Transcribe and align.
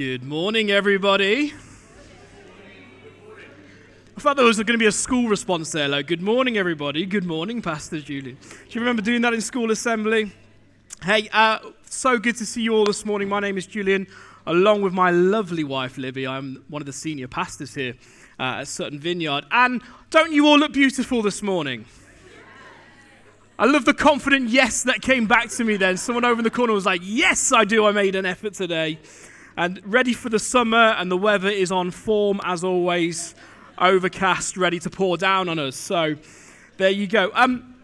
Good 0.00 0.24
morning, 0.24 0.70
everybody. 0.70 1.52
I 4.16 4.20
thought 4.20 4.38
there 4.38 4.46
was 4.46 4.56
going 4.56 4.68
to 4.68 4.78
be 4.78 4.86
a 4.86 4.92
school 4.92 5.28
response 5.28 5.72
there, 5.72 5.88
like, 5.88 6.06
good 6.06 6.22
morning, 6.22 6.56
everybody. 6.56 7.04
Good 7.04 7.26
morning, 7.26 7.60
Pastor 7.60 8.00
Julian. 8.00 8.38
Do 8.40 8.48
you 8.70 8.80
remember 8.80 9.02
doing 9.02 9.20
that 9.20 9.34
in 9.34 9.42
school 9.42 9.70
assembly? 9.70 10.32
Hey, 11.02 11.28
uh, 11.34 11.58
so 11.84 12.18
good 12.18 12.34
to 12.36 12.46
see 12.46 12.62
you 12.62 12.74
all 12.74 12.86
this 12.86 13.04
morning. 13.04 13.28
My 13.28 13.40
name 13.40 13.58
is 13.58 13.66
Julian, 13.66 14.06
along 14.46 14.80
with 14.80 14.94
my 14.94 15.10
lovely 15.10 15.64
wife, 15.64 15.98
Libby. 15.98 16.26
I'm 16.26 16.64
one 16.68 16.80
of 16.80 16.86
the 16.86 16.94
senior 16.94 17.28
pastors 17.28 17.74
here 17.74 17.92
uh, 18.38 18.60
at 18.60 18.68
Sutton 18.68 19.00
Vineyard. 19.00 19.44
And 19.50 19.82
don't 20.08 20.32
you 20.32 20.46
all 20.46 20.58
look 20.58 20.72
beautiful 20.72 21.20
this 21.20 21.42
morning? 21.42 21.84
I 23.58 23.66
love 23.66 23.84
the 23.84 23.92
confident 23.92 24.48
yes 24.48 24.82
that 24.84 25.02
came 25.02 25.26
back 25.26 25.50
to 25.50 25.64
me 25.64 25.76
then. 25.76 25.98
Someone 25.98 26.24
over 26.24 26.40
in 26.40 26.44
the 26.44 26.50
corner 26.50 26.72
was 26.72 26.86
like, 26.86 27.02
Yes, 27.04 27.52
I 27.52 27.66
do. 27.66 27.84
I 27.84 27.92
made 27.92 28.14
an 28.14 28.24
effort 28.24 28.54
today. 28.54 28.98
And 29.60 29.78
ready 29.84 30.14
for 30.14 30.30
the 30.30 30.38
summer, 30.38 30.94
and 30.96 31.10
the 31.10 31.18
weather 31.18 31.50
is 31.50 31.70
on 31.70 31.90
form 31.90 32.40
as 32.44 32.64
always, 32.64 33.34
overcast, 33.76 34.56
ready 34.56 34.78
to 34.78 34.88
pour 34.88 35.18
down 35.18 35.50
on 35.50 35.58
us. 35.58 35.76
So 35.76 36.16
there 36.78 36.88
you 36.88 37.06
go. 37.06 37.30
Um, 37.34 37.74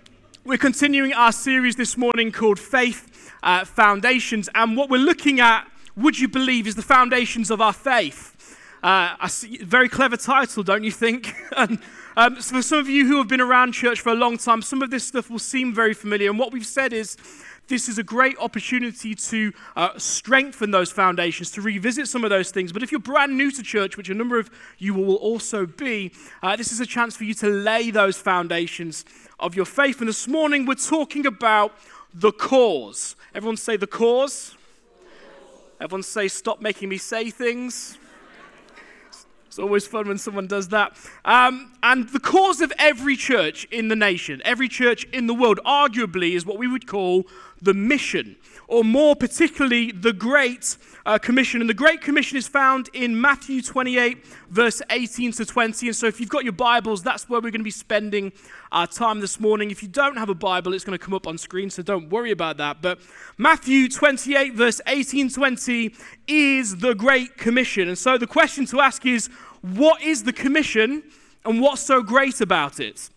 we're 0.42 0.56
continuing 0.56 1.12
our 1.12 1.32
series 1.32 1.76
this 1.76 1.98
morning 1.98 2.32
called 2.32 2.58
Faith 2.58 3.30
uh, 3.42 3.66
Foundations. 3.66 4.48
And 4.54 4.74
what 4.74 4.88
we're 4.88 4.96
looking 4.96 5.38
at, 5.38 5.70
would 5.98 6.18
you 6.18 6.28
believe, 6.28 6.66
is 6.66 6.76
the 6.76 6.80
foundations 6.80 7.50
of 7.50 7.60
our 7.60 7.74
faith. 7.74 8.58
Uh, 8.82 9.14
very 9.60 9.90
clever 9.90 10.16
title, 10.16 10.62
don't 10.62 10.82
you 10.82 10.90
think? 10.90 11.34
and, 11.58 11.78
um, 12.16 12.40
so 12.40 12.56
for 12.56 12.62
some 12.62 12.78
of 12.78 12.88
you 12.88 13.06
who 13.06 13.18
have 13.18 13.28
been 13.28 13.42
around 13.42 13.72
church 13.72 14.00
for 14.00 14.08
a 14.08 14.14
long 14.14 14.38
time, 14.38 14.62
some 14.62 14.80
of 14.80 14.88
this 14.88 15.04
stuff 15.04 15.28
will 15.28 15.38
seem 15.38 15.74
very 15.74 15.92
familiar. 15.92 16.30
And 16.30 16.38
what 16.38 16.52
we've 16.52 16.64
said 16.64 16.94
is 16.94 17.18
this 17.68 17.88
is 17.88 17.98
a 17.98 18.02
great 18.02 18.36
opportunity 18.38 19.14
to 19.14 19.52
uh, 19.74 19.98
strengthen 19.98 20.70
those 20.70 20.92
foundations, 20.92 21.50
to 21.52 21.60
revisit 21.60 22.08
some 22.08 22.24
of 22.24 22.30
those 22.30 22.50
things. 22.50 22.72
But 22.72 22.82
if 22.82 22.92
you're 22.92 23.00
brand 23.00 23.36
new 23.36 23.50
to 23.50 23.62
church, 23.62 23.96
which 23.96 24.08
a 24.08 24.14
number 24.14 24.38
of 24.38 24.50
you 24.78 24.94
will 24.94 25.16
also 25.16 25.66
be, 25.66 26.12
uh, 26.42 26.56
this 26.56 26.72
is 26.72 26.80
a 26.80 26.86
chance 26.86 27.16
for 27.16 27.24
you 27.24 27.34
to 27.34 27.48
lay 27.48 27.90
those 27.90 28.16
foundations 28.16 29.04
of 29.40 29.54
your 29.54 29.66
faith. 29.66 30.00
And 30.00 30.08
this 30.08 30.28
morning 30.28 30.66
we're 30.66 30.74
talking 30.74 31.26
about 31.26 31.72
the 32.14 32.32
cause. 32.32 33.16
Everyone 33.34 33.56
say 33.56 33.76
the 33.76 33.86
cause. 33.86 34.54
Everyone 35.78 36.02
say, 36.02 36.28
stop 36.28 36.62
making 36.62 36.88
me 36.88 36.96
say 36.96 37.30
things. 37.30 37.98
It's 39.56 39.62
always 39.62 39.86
fun 39.86 40.06
when 40.06 40.18
someone 40.18 40.46
does 40.46 40.68
that. 40.68 40.94
Um, 41.24 41.72
and 41.82 42.10
the 42.10 42.20
cause 42.20 42.60
of 42.60 42.74
every 42.78 43.16
church 43.16 43.64
in 43.70 43.88
the 43.88 43.96
nation, 43.96 44.42
every 44.44 44.68
church 44.68 45.04
in 45.14 45.26
the 45.26 45.32
world, 45.32 45.60
arguably, 45.64 46.34
is 46.34 46.44
what 46.44 46.58
we 46.58 46.68
would 46.68 46.86
call 46.86 47.24
the 47.62 47.72
mission, 47.72 48.36
or 48.68 48.84
more 48.84 49.16
particularly, 49.16 49.92
the 49.92 50.12
Great 50.12 50.76
uh, 51.06 51.18
Commission. 51.18 51.60
And 51.60 51.70
the 51.70 51.74
Great 51.74 52.02
Commission 52.02 52.36
is 52.36 52.46
found 52.46 52.90
in 52.92 53.18
Matthew 53.18 53.62
28, 53.62 54.26
verse 54.50 54.82
18 54.90 55.32
to 55.32 55.46
20. 55.46 55.86
And 55.86 55.96
so, 55.96 56.06
if 56.06 56.20
you've 56.20 56.28
got 56.28 56.44
your 56.44 56.52
Bibles, 56.52 57.02
that's 57.02 57.28
where 57.28 57.40
we're 57.40 57.50
going 57.50 57.60
to 57.60 57.64
be 57.64 57.70
spending 57.70 58.32
our 58.72 58.86
time 58.86 59.20
this 59.20 59.40
morning. 59.40 59.70
If 59.70 59.82
you 59.82 59.88
don't 59.88 60.18
have 60.18 60.28
a 60.28 60.34
Bible, 60.34 60.74
it's 60.74 60.84
going 60.84 60.98
to 60.98 61.02
come 61.02 61.14
up 61.14 61.26
on 61.26 61.38
screen, 61.38 61.70
so 61.70 61.82
don't 61.82 62.10
worry 62.10 62.30
about 62.30 62.58
that. 62.58 62.82
But 62.82 62.98
Matthew 63.38 63.88
28, 63.88 64.52
verse 64.54 64.80
18 64.86 65.30
20 65.30 65.94
is 66.26 66.76
the 66.76 66.94
Great 66.94 67.38
Commission. 67.38 67.88
And 67.88 67.96
so, 67.96 68.18
the 68.18 68.26
question 68.26 68.66
to 68.66 68.80
ask 68.80 69.06
is, 69.06 69.30
what 69.62 70.02
is 70.02 70.24
the 70.24 70.32
commission 70.32 71.02
and 71.44 71.60
what's 71.60 71.82
so 71.82 72.02
great 72.02 72.40
about 72.40 72.80
it? 72.80 73.08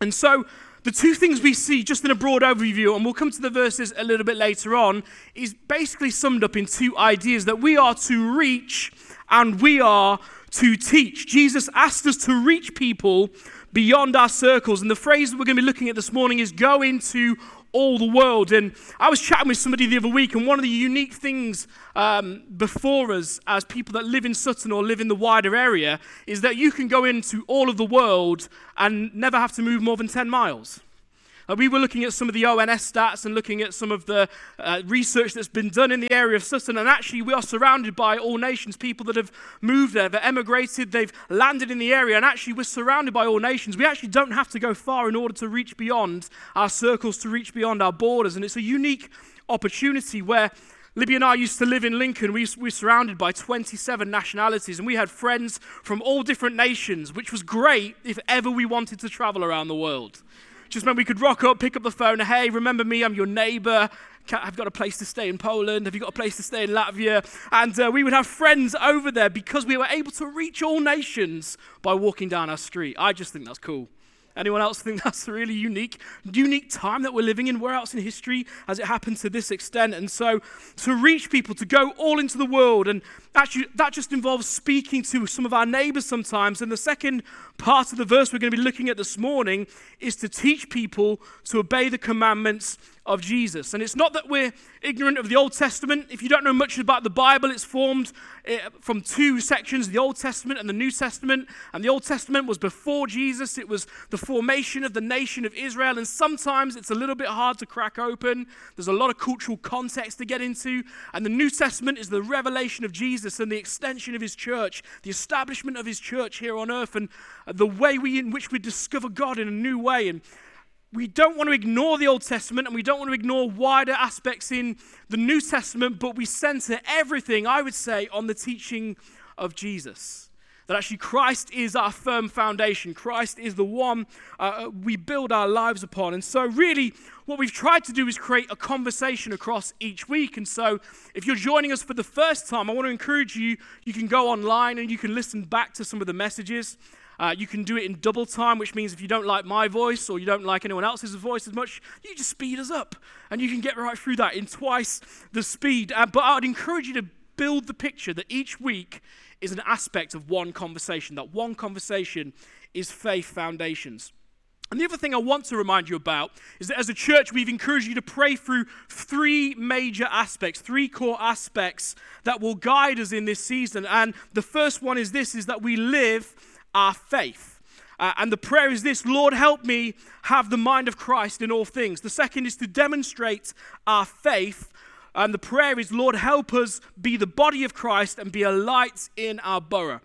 And 0.00 0.14
so, 0.14 0.46
the 0.82 0.90
two 0.90 1.12
things 1.12 1.42
we 1.42 1.52
see 1.52 1.82
just 1.82 2.04
in 2.04 2.10
a 2.10 2.14
broad 2.14 2.40
overview, 2.40 2.96
and 2.96 3.04
we'll 3.04 3.12
come 3.12 3.30
to 3.30 3.40
the 3.40 3.50
verses 3.50 3.92
a 3.98 4.04
little 4.04 4.24
bit 4.24 4.36
later 4.36 4.74
on, 4.74 5.02
is 5.34 5.54
basically 5.68 6.10
summed 6.10 6.42
up 6.42 6.56
in 6.56 6.64
two 6.64 6.96
ideas 6.96 7.44
that 7.44 7.60
we 7.60 7.76
are 7.76 7.94
to 7.94 8.36
reach 8.36 8.90
and 9.28 9.60
we 9.60 9.80
are 9.80 10.18
to 10.52 10.76
teach. 10.76 11.26
Jesus 11.26 11.68
asked 11.74 12.06
us 12.06 12.16
to 12.24 12.44
reach 12.44 12.74
people 12.74 13.28
beyond 13.72 14.16
our 14.16 14.28
circles. 14.28 14.80
And 14.80 14.90
the 14.90 14.96
phrase 14.96 15.30
that 15.30 15.38
we're 15.38 15.44
going 15.44 15.56
to 15.56 15.62
be 15.62 15.66
looking 15.66 15.88
at 15.88 15.96
this 15.96 16.12
morning 16.12 16.38
is 16.38 16.50
go 16.50 16.82
into 16.82 17.36
all 17.72 17.98
the 17.98 18.10
world. 18.10 18.52
And 18.52 18.72
I 18.98 19.08
was 19.10 19.20
chatting 19.20 19.48
with 19.48 19.58
somebody 19.58 19.86
the 19.86 19.96
other 19.96 20.08
week, 20.08 20.34
and 20.34 20.46
one 20.46 20.58
of 20.58 20.62
the 20.62 20.68
unique 20.68 21.14
things 21.14 21.66
um, 21.94 22.42
before 22.56 23.12
us 23.12 23.40
as 23.46 23.64
people 23.64 23.92
that 23.94 24.04
live 24.04 24.24
in 24.24 24.34
Sutton 24.34 24.72
or 24.72 24.82
live 24.82 25.00
in 25.00 25.08
the 25.08 25.14
wider 25.14 25.54
area 25.56 26.00
is 26.26 26.40
that 26.40 26.56
you 26.56 26.70
can 26.70 26.88
go 26.88 27.04
into 27.04 27.44
all 27.46 27.68
of 27.68 27.76
the 27.76 27.84
world 27.84 28.48
and 28.76 29.14
never 29.14 29.38
have 29.38 29.52
to 29.52 29.62
move 29.62 29.82
more 29.82 29.96
than 29.96 30.08
10 30.08 30.28
miles. 30.28 30.80
Uh, 31.50 31.56
we 31.56 31.66
were 31.66 31.80
looking 31.80 32.04
at 32.04 32.12
some 32.12 32.28
of 32.28 32.34
the 32.34 32.44
ONS 32.44 32.92
stats 32.92 33.26
and 33.26 33.34
looking 33.34 33.60
at 33.60 33.74
some 33.74 33.90
of 33.90 34.06
the 34.06 34.28
uh, 34.60 34.82
research 34.86 35.34
that's 35.34 35.48
been 35.48 35.68
done 35.68 35.90
in 35.90 35.98
the 35.98 36.12
area 36.12 36.36
of 36.36 36.44
Sutton, 36.44 36.78
and 36.78 36.88
actually 36.88 37.22
we 37.22 37.32
are 37.32 37.42
surrounded 37.42 37.96
by 37.96 38.16
all 38.16 38.38
nations, 38.38 38.76
people 38.76 39.04
that 39.06 39.16
have 39.16 39.32
moved 39.60 39.94
there, 39.94 40.08
that 40.08 40.24
emigrated, 40.24 40.92
they've 40.92 41.12
landed 41.28 41.68
in 41.68 41.80
the 41.80 41.92
area, 41.92 42.14
and 42.14 42.24
actually 42.24 42.52
we're 42.52 42.62
surrounded 42.62 43.12
by 43.12 43.26
all 43.26 43.40
nations. 43.40 43.76
We 43.76 43.84
actually 43.84 44.10
don't 44.10 44.30
have 44.30 44.48
to 44.50 44.60
go 44.60 44.74
far 44.74 45.08
in 45.08 45.16
order 45.16 45.34
to 45.34 45.48
reach 45.48 45.76
beyond 45.76 46.28
our 46.54 46.68
circles, 46.68 47.18
to 47.18 47.28
reach 47.28 47.52
beyond 47.52 47.82
our 47.82 47.92
borders, 47.92 48.36
and 48.36 48.44
it's 48.44 48.56
a 48.56 48.62
unique 48.62 49.10
opportunity 49.48 50.22
where 50.22 50.52
Libby 50.94 51.16
and 51.16 51.24
I 51.24 51.34
used 51.34 51.58
to 51.58 51.66
live 51.66 51.84
in 51.84 51.98
Lincoln. 51.98 52.32
We 52.32 52.46
were 52.58 52.70
surrounded 52.70 53.18
by 53.18 53.32
27 53.32 54.08
nationalities, 54.08 54.78
and 54.78 54.86
we 54.86 54.94
had 54.94 55.10
friends 55.10 55.58
from 55.82 56.00
all 56.02 56.22
different 56.22 56.54
nations, 56.54 57.12
which 57.12 57.32
was 57.32 57.42
great 57.42 57.96
if 58.04 58.20
ever 58.28 58.48
we 58.52 58.66
wanted 58.66 59.00
to 59.00 59.08
travel 59.08 59.42
around 59.42 59.66
the 59.66 59.74
world 59.74 60.22
just 60.70 60.86
meant 60.86 60.96
we 60.96 61.04
could 61.04 61.20
rock 61.20 61.44
up, 61.44 61.58
pick 61.58 61.76
up 61.76 61.82
the 61.82 61.90
phone, 61.90 62.20
hey, 62.20 62.48
remember 62.48 62.84
me, 62.84 63.02
I'm 63.02 63.14
your 63.14 63.26
neighbor. 63.26 63.90
I've 64.32 64.56
got 64.56 64.68
a 64.68 64.70
place 64.70 64.96
to 64.98 65.04
stay 65.04 65.28
in 65.28 65.38
Poland. 65.38 65.86
Have 65.86 65.94
you 65.94 66.00
got 66.00 66.10
a 66.10 66.12
place 66.12 66.36
to 66.36 66.42
stay 66.42 66.64
in 66.64 66.70
Latvia? 66.70 67.24
And 67.50 67.78
uh, 67.78 67.90
we 67.92 68.04
would 68.04 68.12
have 68.12 68.26
friends 68.26 68.76
over 68.76 69.10
there 69.10 69.28
because 69.28 69.66
we 69.66 69.76
were 69.76 69.86
able 69.86 70.12
to 70.12 70.26
reach 70.26 70.62
all 70.62 70.80
nations 70.80 71.58
by 71.82 71.94
walking 71.94 72.28
down 72.28 72.48
our 72.48 72.56
street. 72.56 72.96
I 72.98 73.12
just 73.12 73.32
think 73.32 73.46
that's 73.46 73.58
cool. 73.58 73.88
Anyone 74.36 74.60
else 74.60 74.80
think 74.80 75.02
that's 75.02 75.26
a 75.26 75.32
really 75.32 75.54
unique, 75.54 76.00
unique 76.24 76.70
time 76.70 77.02
that 77.02 77.12
we're 77.12 77.24
living 77.24 77.48
in? 77.48 77.60
Where 77.60 77.74
else 77.74 77.94
in 77.94 78.00
history 78.00 78.46
has 78.66 78.78
it 78.78 78.86
happened 78.86 79.16
to 79.18 79.30
this 79.30 79.50
extent? 79.50 79.94
And 79.94 80.10
so, 80.10 80.40
to 80.76 80.94
reach 80.94 81.30
people, 81.30 81.54
to 81.56 81.66
go 81.66 81.90
all 81.98 82.18
into 82.18 82.38
the 82.38 82.46
world, 82.46 82.86
and 82.88 83.02
actually, 83.34 83.66
that 83.74 83.92
just 83.92 84.12
involves 84.12 84.46
speaking 84.46 85.02
to 85.04 85.26
some 85.26 85.44
of 85.44 85.52
our 85.52 85.66
neighbors 85.66 86.06
sometimes. 86.06 86.62
And 86.62 86.70
the 86.70 86.76
second 86.76 87.22
part 87.58 87.92
of 87.92 87.98
the 87.98 88.04
verse 88.04 88.32
we're 88.32 88.38
going 88.38 88.52
to 88.52 88.56
be 88.56 88.62
looking 88.62 88.88
at 88.88 88.96
this 88.96 89.18
morning 89.18 89.66
is 89.98 90.16
to 90.16 90.28
teach 90.28 90.70
people 90.70 91.20
to 91.44 91.58
obey 91.58 91.88
the 91.88 91.98
commandments 91.98 92.78
of 93.10 93.20
Jesus. 93.20 93.74
And 93.74 93.82
it's 93.82 93.96
not 93.96 94.12
that 94.12 94.28
we're 94.28 94.52
ignorant 94.82 95.18
of 95.18 95.28
the 95.28 95.34
Old 95.34 95.52
Testament. 95.52 96.06
If 96.10 96.22
you 96.22 96.28
don't 96.28 96.44
know 96.44 96.52
much 96.52 96.78
about 96.78 97.02
the 97.02 97.10
Bible, 97.10 97.50
it's 97.50 97.64
formed 97.64 98.12
eh, 98.44 98.60
from 98.80 99.00
two 99.00 99.40
sections 99.40 99.88
the 99.88 99.98
Old 99.98 100.14
Testament 100.14 100.60
and 100.60 100.68
the 100.68 100.72
New 100.72 100.92
Testament. 100.92 101.48
And 101.72 101.82
the 101.82 101.88
Old 101.88 102.04
Testament 102.04 102.46
was 102.46 102.56
before 102.56 103.08
Jesus, 103.08 103.58
it 103.58 103.68
was 103.68 103.88
the 104.10 104.16
formation 104.16 104.84
of 104.84 104.94
the 104.94 105.00
nation 105.00 105.44
of 105.44 105.52
Israel. 105.54 105.98
And 105.98 106.06
sometimes 106.06 106.76
it's 106.76 106.90
a 106.90 106.94
little 106.94 107.16
bit 107.16 107.26
hard 107.26 107.58
to 107.58 107.66
crack 107.66 107.98
open. 107.98 108.46
There's 108.76 108.88
a 108.88 108.92
lot 108.92 109.10
of 109.10 109.18
cultural 109.18 109.56
context 109.56 110.18
to 110.18 110.24
get 110.24 110.40
into. 110.40 110.84
And 111.12 111.26
the 111.26 111.30
New 111.30 111.50
Testament 111.50 111.98
is 111.98 112.10
the 112.10 112.22
revelation 112.22 112.84
of 112.84 112.92
Jesus 112.92 113.40
and 113.40 113.50
the 113.50 113.58
extension 113.58 114.14
of 114.14 114.20
his 114.20 114.36
church, 114.36 114.84
the 115.02 115.10
establishment 115.10 115.76
of 115.76 115.84
his 115.84 115.98
church 115.98 116.38
here 116.38 116.56
on 116.56 116.70
earth, 116.70 116.94
and 116.94 117.08
the 117.48 117.66
way 117.66 117.98
we, 117.98 118.20
in 118.20 118.30
which 118.30 118.52
we 118.52 118.60
discover 118.60 119.08
God 119.08 119.36
in 119.40 119.48
a 119.48 119.50
new 119.50 119.80
way. 119.80 120.08
And 120.08 120.20
we 120.92 121.06
don't 121.06 121.36
want 121.36 121.48
to 121.48 121.52
ignore 121.52 121.98
the 121.98 122.08
Old 122.08 122.22
Testament 122.22 122.66
and 122.66 122.74
we 122.74 122.82
don't 122.82 122.98
want 122.98 123.10
to 123.10 123.14
ignore 123.14 123.48
wider 123.48 123.92
aspects 123.92 124.50
in 124.50 124.76
the 125.08 125.16
New 125.16 125.40
Testament, 125.40 126.00
but 126.00 126.16
we 126.16 126.24
center 126.24 126.80
everything, 126.86 127.46
I 127.46 127.62
would 127.62 127.74
say, 127.74 128.08
on 128.12 128.26
the 128.26 128.34
teaching 128.34 128.96
of 129.38 129.54
Jesus. 129.54 130.30
That 130.66 130.76
actually 130.76 130.98
Christ 130.98 131.52
is 131.52 131.74
our 131.74 131.90
firm 131.90 132.28
foundation. 132.28 132.94
Christ 132.94 133.40
is 133.40 133.56
the 133.56 133.64
one 133.64 134.06
uh, 134.38 134.66
uh, 134.66 134.70
we 134.70 134.94
build 134.96 135.32
our 135.32 135.48
lives 135.48 135.82
upon. 135.82 136.14
And 136.14 136.22
so, 136.22 136.44
really, 136.44 136.94
what 137.26 137.40
we've 137.40 137.50
tried 137.50 137.82
to 137.84 137.92
do 137.92 138.06
is 138.06 138.16
create 138.16 138.46
a 138.52 138.56
conversation 138.56 139.32
across 139.32 139.74
each 139.80 140.08
week. 140.08 140.36
And 140.36 140.46
so, 140.46 140.78
if 141.12 141.26
you're 141.26 141.34
joining 141.34 141.72
us 141.72 141.82
for 141.82 141.94
the 141.94 142.04
first 142.04 142.48
time, 142.48 142.70
I 142.70 142.72
want 142.72 142.86
to 142.86 142.90
encourage 142.90 143.34
you, 143.34 143.56
you 143.84 143.92
can 143.92 144.06
go 144.06 144.28
online 144.28 144.78
and 144.78 144.92
you 144.92 144.98
can 144.98 145.12
listen 145.12 145.42
back 145.42 145.74
to 145.74 145.84
some 145.84 146.00
of 146.00 146.06
the 146.06 146.12
messages. 146.12 146.78
Uh, 147.20 147.34
you 147.36 147.46
can 147.46 147.64
do 147.64 147.76
it 147.76 147.84
in 147.84 148.00
double 148.00 148.24
time, 148.24 148.58
which 148.58 148.74
means 148.74 148.94
if 148.94 149.00
you 149.02 149.06
don't 149.06 149.26
like 149.26 149.44
my 149.44 149.68
voice 149.68 150.08
or 150.08 150.18
you 150.18 150.24
don't 150.24 150.42
like 150.42 150.64
anyone 150.64 150.84
else's 150.84 151.14
voice 151.14 151.46
as 151.46 151.52
much, 151.52 151.82
you 152.02 152.16
just 152.16 152.30
speed 152.30 152.58
us 152.58 152.70
up 152.70 152.96
and 153.30 153.42
you 153.42 153.48
can 153.50 153.60
get 153.60 153.76
right 153.76 153.98
through 153.98 154.16
that 154.16 154.34
in 154.34 154.46
twice 154.46 155.02
the 155.30 155.42
speed. 155.42 155.92
Uh, 155.92 156.06
but 156.06 156.24
I'd 156.24 156.44
encourage 156.44 156.86
you 156.86 156.94
to 156.94 157.04
build 157.36 157.66
the 157.66 157.74
picture 157.74 158.14
that 158.14 158.24
each 158.30 158.58
week 158.58 159.02
is 159.42 159.52
an 159.52 159.60
aspect 159.66 160.14
of 160.14 160.30
one 160.30 160.54
conversation, 160.54 161.14
that 161.16 161.34
one 161.34 161.54
conversation 161.54 162.32
is 162.72 162.90
faith 162.90 163.26
foundations. 163.26 164.14
And 164.70 164.80
the 164.80 164.86
other 164.86 164.96
thing 164.96 165.12
I 165.12 165.18
want 165.18 165.44
to 165.46 165.58
remind 165.58 165.90
you 165.90 165.96
about 165.96 166.30
is 166.58 166.68
that 166.68 166.78
as 166.78 166.88
a 166.88 166.94
church, 166.94 167.34
we've 167.34 167.48
encouraged 167.50 167.86
you 167.86 167.96
to 167.96 168.02
pray 168.02 168.34
through 168.34 168.64
three 168.88 169.54
major 169.56 170.06
aspects, 170.10 170.60
three 170.60 170.88
core 170.88 171.18
aspects 171.20 171.96
that 172.24 172.40
will 172.40 172.54
guide 172.54 172.98
us 172.98 173.12
in 173.12 173.26
this 173.26 173.44
season. 173.44 173.84
And 173.84 174.14
the 174.32 174.42
first 174.42 174.80
one 174.80 174.96
is 174.96 175.12
this 175.12 175.34
is 175.34 175.46
that 175.46 175.60
we 175.60 175.76
live 175.76 176.34
our 176.74 176.94
faith. 176.94 177.60
Uh, 177.98 178.12
and 178.16 178.32
the 178.32 178.36
prayer 178.36 178.70
is 178.70 178.82
this 178.82 179.04
Lord, 179.04 179.34
help 179.34 179.64
me 179.64 179.94
have 180.22 180.50
the 180.50 180.56
mind 180.56 180.88
of 180.88 180.96
Christ 180.96 181.42
in 181.42 181.50
all 181.50 181.64
things. 181.64 182.00
The 182.00 182.10
second 182.10 182.46
is 182.46 182.56
to 182.56 182.66
demonstrate 182.66 183.52
our 183.86 184.06
faith 184.06 184.72
And 185.14 185.34
the 185.34 185.38
prayer 185.38 185.78
is, 185.78 185.90
Lord, 185.90 186.14
help 186.16 186.52
us 186.54 186.80
be 187.00 187.16
the 187.16 187.26
body 187.26 187.64
of 187.64 187.74
Christ 187.74 188.18
and 188.18 188.30
be 188.30 188.42
a 188.42 188.52
light 188.52 189.10
in 189.16 189.40
our 189.40 189.60
borough. 189.60 190.00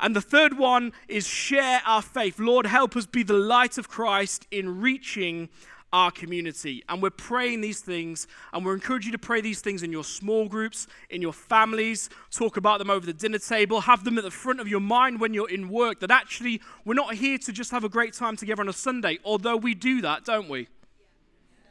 And 0.00 0.14
the 0.14 0.20
third 0.20 0.58
one 0.58 0.92
is 1.08 1.26
share 1.26 1.80
our 1.84 2.02
faith. 2.02 2.38
Lord, 2.38 2.66
help 2.66 2.96
us 2.96 3.06
be 3.06 3.22
the 3.22 3.34
light 3.34 3.78
of 3.78 3.88
Christ 3.88 4.46
in 4.50 4.80
reaching 4.80 5.48
our 5.92 6.10
community. 6.10 6.82
And 6.88 7.02
we're 7.02 7.10
praying 7.10 7.60
these 7.60 7.80
things, 7.80 8.26
and 8.52 8.64
we're 8.64 8.74
encouraging 8.74 9.12
you 9.12 9.18
to 9.18 9.18
pray 9.18 9.40
these 9.40 9.60
things 9.60 9.82
in 9.82 9.92
your 9.92 10.04
small 10.04 10.48
groups, 10.48 10.86
in 11.10 11.22
your 11.22 11.32
families, 11.32 12.10
talk 12.30 12.56
about 12.56 12.78
them 12.78 12.90
over 12.90 13.06
the 13.06 13.12
dinner 13.12 13.38
table, 13.38 13.80
have 13.82 14.04
them 14.04 14.18
at 14.18 14.24
the 14.24 14.30
front 14.30 14.60
of 14.60 14.68
your 14.68 14.80
mind 14.80 15.20
when 15.20 15.34
you're 15.34 15.50
in 15.50 15.68
work. 15.68 16.00
That 16.00 16.10
actually, 16.10 16.60
we're 16.84 16.94
not 16.94 17.14
here 17.14 17.38
to 17.38 17.52
just 17.52 17.70
have 17.70 17.84
a 17.84 17.88
great 17.88 18.14
time 18.14 18.36
together 18.36 18.62
on 18.62 18.68
a 18.68 18.72
Sunday, 18.72 19.18
although 19.24 19.56
we 19.56 19.74
do 19.74 20.00
that, 20.02 20.24
don't 20.24 20.48
we? 20.48 20.68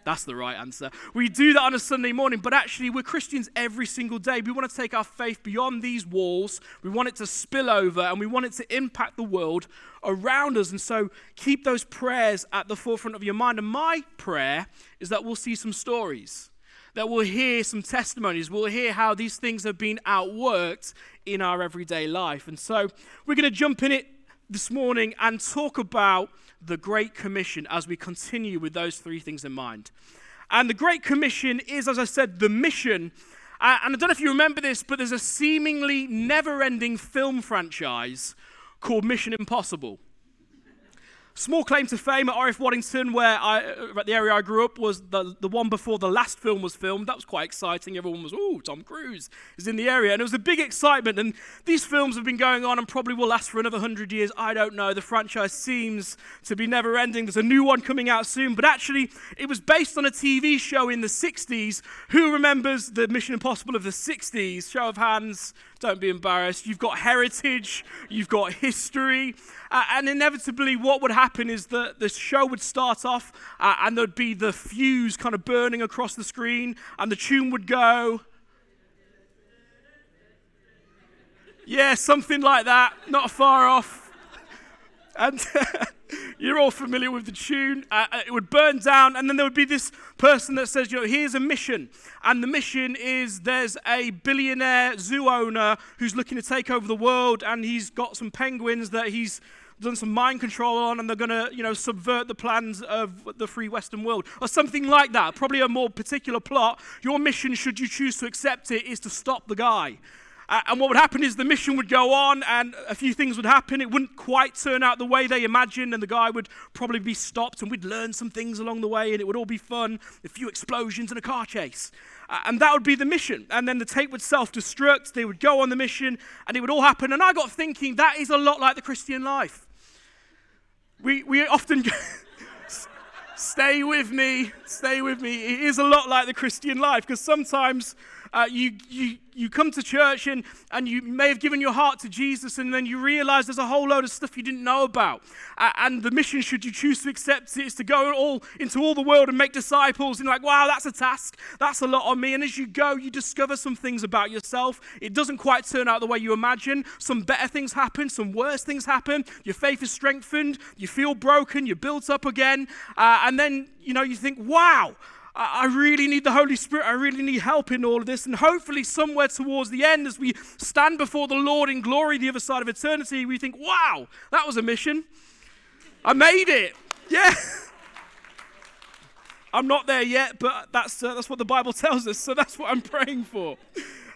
That's 0.08 0.24
the 0.24 0.38
right 0.38 0.56
answer. 0.56 0.90
We 1.14 1.28
do 1.28 1.52
that 1.52 1.62
on 1.62 1.74
a 1.74 1.80
Sunday 1.80 2.14
morning, 2.14 2.40
but 2.40 2.54
actually, 2.54 2.90
we're 2.90 3.04
Christians 3.04 3.50
every 3.58 3.86
single 3.86 4.20
day. 4.20 4.40
We 4.40 4.54
want 4.54 4.72
to 4.72 4.74
take 4.74 4.94
our 4.94 5.04
faith 5.04 5.44
beyond 5.44 5.82
these 5.82 6.08
walls. 6.08 6.62
We 6.82 6.90
want 6.90 7.10
it 7.10 7.18
to 7.18 7.28
spill 7.28 7.70
over 7.70 8.00
and 8.00 8.18
we 8.18 8.26
want 8.26 8.46
it 8.46 8.54
to 8.54 8.74
impact 8.74 9.18
the 9.18 9.24
world 9.24 9.68
around 10.06 10.56
us. 10.56 10.72
And 10.72 10.80
so, 10.80 11.10
keep 11.36 11.66
those 11.66 11.84
prayers 11.84 12.46
at 12.54 12.70
the 12.70 12.76
forefront 12.78 13.18
of 13.18 13.24
your 13.26 13.34
mind. 13.34 13.60
And 13.60 13.68
my 13.68 14.02
prayer 14.16 14.68
is 15.02 15.10
that 15.10 15.26
we'll 15.26 15.36
see 15.36 15.56
some 15.56 15.74
stories, 15.74 16.52
that 16.94 17.10
we'll 17.10 17.26
hear 17.26 17.66
some 17.66 17.82
testimonies, 17.82 18.50
we'll 18.50 18.68
hear 18.68 18.94
how 18.94 19.14
these 19.14 19.36
things 19.36 19.66
have 19.66 19.78
been 19.78 20.00
outworked 20.08 20.94
in 21.26 21.42
our 21.42 21.62
everyday 21.62 22.08
life. 22.08 22.48
And 22.48 22.58
so, 22.58 22.88
we're 23.26 23.36
going 23.36 23.44
to 23.44 23.52
jump 23.52 23.84
in 23.84 23.92
it 23.92 24.08
this 24.50 24.72
morning 24.72 25.14
and 25.20 25.42
talk 25.42 25.78
about 25.78 26.30
the 26.62 26.78
Great 26.78 27.14
Commission 27.14 27.68
as 27.70 27.88
we 27.88 27.96
continue 27.96 28.60
with 28.60 28.74
those 28.74 28.98
three 28.98 29.20
things 29.20 29.46
in 29.46 29.52
mind. 29.52 29.92
And 30.50 30.70
the 30.70 30.74
Great 30.74 31.04
Commission 31.04 31.60
is, 31.68 31.88
as 31.88 32.00
I 32.00 32.06
said, 32.06 32.40
the 32.40 32.50
mission. 32.50 33.12
Uh, 33.60 33.78
and 33.84 33.96
I 33.96 33.98
don't 33.98 34.10
know 34.10 34.12
if 34.12 34.20
you 34.20 34.30
remember 34.30 34.62
this, 34.62 34.84
but 34.84 34.98
there's 34.98 35.12
a 35.12 35.20
seemingly 35.20 36.08
never 36.08 36.64
ending 36.64 36.98
film 36.98 37.42
franchise 37.42 38.36
called 38.80 39.04
Mission 39.04 39.34
Impossible. 39.34 40.00
Small 41.38 41.64
claim 41.64 41.86
to 41.86 42.00
fame 42.00 42.30
at 42.30 42.36
RAF 42.36 42.60
Waddington, 42.60 43.14
where 43.14 43.38
I, 43.40 43.64
uh, 43.64 44.04
the 44.04 44.14
area 44.14 44.34
I 44.34 44.42
grew 44.42 44.66
up, 44.66 44.80
was 44.80 45.02
the, 45.12 45.36
the 45.40 45.48
one 45.48 45.70
before 45.70 46.00
the 46.00 46.10
last 46.10 46.40
film 46.40 46.64
was 46.64 46.76
filmed. 46.76 47.06
That 47.06 47.16
was 47.16 47.26
quite 47.26 47.46
exciting. 47.46 47.96
Everyone 47.96 48.24
was, 48.24 48.34
oh, 48.36 48.60
Tom 48.66 48.82
Cruise 48.82 49.30
is 49.56 49.68
in 49.68 49.76
the 49.76 49.88
area. 49.88 50.14
And 50.14 50.20
it 50.20 50.24
was 50.24 50.34
a 50.34 50.40
big 50.40 50.60
excitement. 50.60 51.20
And 51.20 51.36
these 51.66 51.86
films 51.86 52.16
have 52.16 52.26
been 52.26 52.38
going 52.38 52.66
on 52.66 52.80
and 52.80 52.88
probably 52.88 53.14
will 53.14 53.28
last 53.28 53.52
for 53.52 53.60
another 53.60 53.78
100 53.78 54.12
years. 54.12 54.32
I 54.36 54.56
don't 54.56 54.74
know. 54.74 54.96
The 54.96 55.02
franchise 55.04 55.54
seems 55.54 56.18
to 56.46 56.56
be 56.56 56.66
never 56.66 56.98
ending. 56.98 57.26
There's 57.28 57.38
a 57.38 57.44
new 57.44 57.64
one 57.64 57.82
coming 57.82 58.10
out 58.10 58.26
soon. 58.26 58.56
But 58.56 58.66
actually, 58.66 59.12
it 59.38 59.48
was 59.48 59.60
based 59.60 59.96
on 59.96 60.08
a 60.08 60.12
TV 60.12 60.60
show 60.60 60.90
in 60.90 61.02
the 61.02 61.08
60s. 61.08 61.84
Who 62.10 62.34
remembers 62.34 62.90
the 62.90 63.08
Mission 63.10 63.36
Impossible 63.36 63.76
of 63.76 63.84
the 63.84 63.92
60s? 63.92 64.72
Show 64.72 64.90
of 64.90 64.98
hands. 64.98 65.54
Don't 65.80 66.00
be 66.00 66.10
embarrassed. 66.10 66.66
You've 66.66 66.80
got 66.80 66.98
heritage, 66.98 67.86
you've 68.10 68.28
got 68.28 68.54
history, 68.54 69.36
uh, 69.70 69.84
and 69.92 70.10
inevitably, 70.10 70.76
what 70.76 71.04
would 71.04 71.12
happen 71.12 71.27
is 71.50 71.68
that 71.68 72.00
the 72.00 72.10
show 72.10 72.46
would 72.46 72.62
start 72.62 73.06
off, 73.06 73.32
uh, 73.60 73.76
and 73.82 73.98
there'd 73.98 74.16
be 74.16 74.34
the 74.34 74.54
fuse 74.54 75.18
kind 75.18 75.36
of 75.36 75.46
burning 75.46 75.82
across 75.82 76.16
the 76.16 76.24
screen, 76.24 76.76
and 76.98 77.12
the 77.12 77.16
tune 77.16 77.52
would 77.52 77.68
go. 77.68 78.22
Yeah, 81.66 81.96
something 81.96 82.42
like 82.42 82.66
that, 82.66 82.94
not 83.10 83.32
far 83.32 83.68
off. 83.68 84.04
And 85.20 85.44
You're 86.38 86.60
all 86.60 86.72
familiar 86.72 87.12
with 87.12 87.26
the 87.26 87.32
tune. 87.32 87.86
Uh, 87.92 88.06
uh, 88.12 88.22
it 88.26 88.32
would 88.32 88.50
burn 88.50 88.80
down, 88.80 89.16
and 89.16 89.30
then 89.30 89.38
there 89.38 89.46
would 89.46 89.54
be 89.54 89.66
this 89.66 89.92
person 90.18 90.56
that 90.56 90.68
says, 90.68 90.92
you 90.92 91.00
know, 91.00 91.08
here's 91.08 91.36
a 91.36 91.40
mission. 91.40 91.90
And 92.24 92.44
the 92.44 92.48
mission 92.48 92.96
is 92.96 93.42
there's 93.42 93.78
a 93.86 94.12
billionaire 94.12 94.98
zoo 94.98 95.28
owner 95.30 95.78
who's 95.98 96.16
looking 96.16 96.38
to 96.38 96.48
take 96.48 96.70
over 96.70 96.88
the 96.88 96.96
world, 96.96 97.44
and 97.46 97.66
he's 97.66 97.90
got 97.90 98.18
some 98.18 98.32
penguins 98.32 98.92
that 98.92 99.08
he's 99.08 99.42
done 99.80 99.96
some 99.96 100.12
mind 100.12 100.40
control 100.40 100.78
on, 100.78 101.00
and 101.00 101.10
they're 101.10 101.16
going 101.16 101.30
to, 101.30 101.50
you 101.54 101.64
know, 101.64 101.74
subvert 101.74 102.28
the 102.28 102.36
plans 102.36 102.82
of 102.82 103.38
the 103.38 103.48
free 103.48 103.70
Western 103.70 104.04
world, 104.04 104.26
or 104.42 104.48
something 104.48 104.88
like 104.88 105.14
that. 105.14 105.36
Probably 105.36 105.62
a 105.62 105.68
more 105.68 105.90
particular 105.90 106.40
plot. 106.40 106.80
Your 107.02 107.20
mission, 107.20 107.54
should 107.54 107.80
you 107.80 107.88
choose 107.88 108.18
to 108.18 108.26
accept 108.26 108.72
it, 108.72 108.86
is 108.86 109.00
to 109.02 109.10
stop 109.10 109.48
the 109.48 109.56
guy. 109.56 109.98
Uh, 110.50 110.62
and 110.68 110.80
what 110.80 110.88
would 110.88 110.98
happen 110.98 111.24
is 111.24 111.36
the 111.36 111.44
mission 111.44 111.76
would 111.76 111.90
go 111.90 112.14
on 112.14 112.42
and 112.44 112.74
a 112.88 112.96
few 112.96 113.14
things 113.14 113.36
would 113.36 113.46
happen. 113.46 113.82
It 113.82 113.92
wouldn't 113.92 114.16
quite 114.16 114.56
turn 114.56 114.82
out 114.82 114.98
the 114.98 115.06
way 115.06 115.28
they 115.28 115.44
imagined, 115.44 115.94
and 115.94 116.02
the 116.02 116.08
guy 116.08 116.30
would 116.30 116.48
probably 116.74 117.00
be 117.00 117.14
stopped, 117.14 117.62
and 117.62 117.70
we'd 117.70 117.84
learn 117.84 118.14
some 118.14 118.30
things 118.30 118.60
along 118.60 118.80
the 118.82 118.88
way, 118.88 119.12
and 119.12 119.20
it 119.20 119.28
would 119.28 119.36
all 119.36 119.46
be 119.46 119.58
fun 119.58 120.00
a 120.24 120.30
few 120.30 120.48
explosions 120.48 121.12
and 121.12 121.18
a 121.18 121.22
car 121.22 121.46
chase. 121.46 121.92
And 122.46 122.62
that 122.62 122.74
would 122.74 122.84
be 122.84 122.96
the 122.96 123.06
mission. 123.06 123.46
And 123.50 123.68
then 123.68 123.78
the 123.78 123.86
tape 123.86 124.12
would 124.12 124.22
self 124.22 124.52
destruct, 124.52 125.14
they 125.14 125.26
would 125.26 125.42
go 125.42 125.60
on 125.60 125.70
the 125.70 125.76
mission, 125.76 126.18
and 126.48 126.56
it 126.56 126.62
would 126.62 126.70
all 126.70 126.82
happen. 126.82 127.12
And 127.12 127.22
I 127.22 127.34
got 127.34 127.52
thinking 127.52 127.98
that 127.98 128.16
is 128.18 128.30
a 128.30 128.38
lot 128.38 128.60
like 128.62 128.76
the 128.76 128.82
Christian 128.82 129.24
life. 129.24 129.67
We, 131.02 131.24
we 131.24 131.46
often. 131.48 131.84
stay 133.38 133.84
with 133.84 134.12
me, 134.12 134.52
stay 134.66 135.02
with 135.02 135.22
me. 135.22 135.54
It 135.54 135.60
is 135.62 135.78
a 135.78 135.84
lot 135.84 136.10
like 136.10 136.26
the 136.26 136.34
Christian 136.34 136.80
life 136.80 137.06
because 137.06 137.22
sometimes 137.22 137.96
uh, 138.34 138.48
you, 138.50 138.74
you, 138.90 139.18
you 139.34 139.50
come 139.50 139.72
to 139.72 139.84
church 139.84 140.28
and, 140.28 140.44
and 140.72 140.88
you 140.88 141.02
may 141.02 141.30
have 141.30 141.40
given 141.40 141.62
your 141.62 141.74
heart 141.74 142.00
to 142.00 142.10
Jesus, 142.10 142.58
and 142.58 142.74
then 142.74 142.86
you 142.86 143.00
realize 143.00 143.46
there's 143.46 143.58
a 143.58 143.68
whole 143.68 143.88
load 143.88 144.04
of 144.04 144.12
stuff 144.12 144.36
you 144.36 144.44
didn't 144.44 144.64
know 144.64 144.84
about. 144.84 145.22
Uh, 145.58 145.72
and 145.78 146.02
the 146.02 146.12
mission, 146.12 146.42
should 146.42 146.66
you 146.66 146.72
choose 146.72 147.04
to 147.04 147.10
accept 147.10 147.56
it, 147.58 147.66
is 147.66 147.76
to 147.76 147.84
go 147.84 148.14
all 148.14 148.44
into 148.60 148.80
all 148.80 148.96
the 148.96 149.02
world 149.02 149.30
and 149.30 149.38
make 149.38 149.54
disciples. 149.54 150.20
And 150.20 150.28
like, 150.28 150.44
wow, 150.44 150.68
that's 150.68 150.86
a 150.86 150.92
task. 150.92 151.38
That's 151.60 151.82
a 151.82 151.88
lot 151.88 152.06
on 152.06 152.20
me. 152.20 152.34
And 152.34 152.44
as 152.44 152.58
you 152.58 152.66
go, 152.68 152.96
you 152.96 153.12
discover 153.12 153.56
some 153.56 153.76
things 153.76 154.04
about 154.04 154.32
yourself. 154.32 154.82
It 155.02 155.14
doesn't 155.14 155.38
quite 155.38 155.66
turn 155.66 155.88
out 155.88 156.00
the 156.00 156.08
way 156.08 156.18
you 156.18 156.34
imagine. 156.34 156.86
Some 156.98 157.22
better 157.22 157.48
things 157.48 157.74
happen, 157.74 158.10
some 158.10 158.32
worse 158.32 158.64
things 158.64 158.86
happen. 158.86 159.24
Your 159.44 159.56
faith 159.56 159.84
is 159.84 159.92
strengthened. 159.92 160.58
You 160.78 160.88
feel 160.88 161.16
broken. 161.16 161.66
You're 161.66 161.76
built 161.76 162.10
up 162.10 162.26
again. 162.26 162.68
Uh, 162.98 163.22
and 163.26 163.40
then, 163.40 163.70
you 163.82 163.94
know, 163.94 164.04
you 164.04 164.16
think, 164.16 164.40
wow. 164.42 164.96
I 165.40 165.66
really 165.66 166.08
need 166.08 166.24
the 166.24 166.32
Holy 166.32 166.56
Spirit. 166.56 166.88
I 166.88 166.94
really 166.94 167.22
need 167.22 167.42
help 167.42 167.72
in 167.72 167.86
all 167.86 168.00
of 168.00 168.08
this. 168.08 168.26
And 168.26 168.36
hopefully, 168.36 168.84
somewhere 168.84 169.28
towards 169.28 169.70
the 169.70 169.84
end, 169.84 170.08
as 170.08 170.18
we 170.18 170.34
stand 170.58 170.98
before 170.98 171.28
the 171.28 171.36
Lord 171.36 171.70
in 171.70 171.82
glory, 171.82 172.18
the 172.18 172.30
other 172.30 172.40
side 172.40 172.64
of 172.64 172.68
eternity, 172.68 173.24
we 173.24 173.38
think, 173.38 173.56
wow, 173.60 174.08
that 174.32 174.48
was 174.48 174.58
a 174.58 174.64
mission. 174.64 175.04
I 176.04 176.14
made 176.14 176.50
it. 176.50 176.76
Yeah. 177.08 177.36
I'm 179.54 179.68
not 179.68 179.86
there 179.86 180.02
yet, 180.02 180.40
but 180.40 180.70
that's, 180.72 181.04
uh, 181.04 181.14
that's 181.14 181.30
what 181.30 181.38
the 181.38 181.46
Bible 181.46 181.74
tells 181.74 182.08
us. 182.08 182.18
So 182.18 182.34
that's 182.34 182.58
what 182.58 182.72
I'm 182.72 182.82
praying 182.82 183.26
for. 183.26 183.58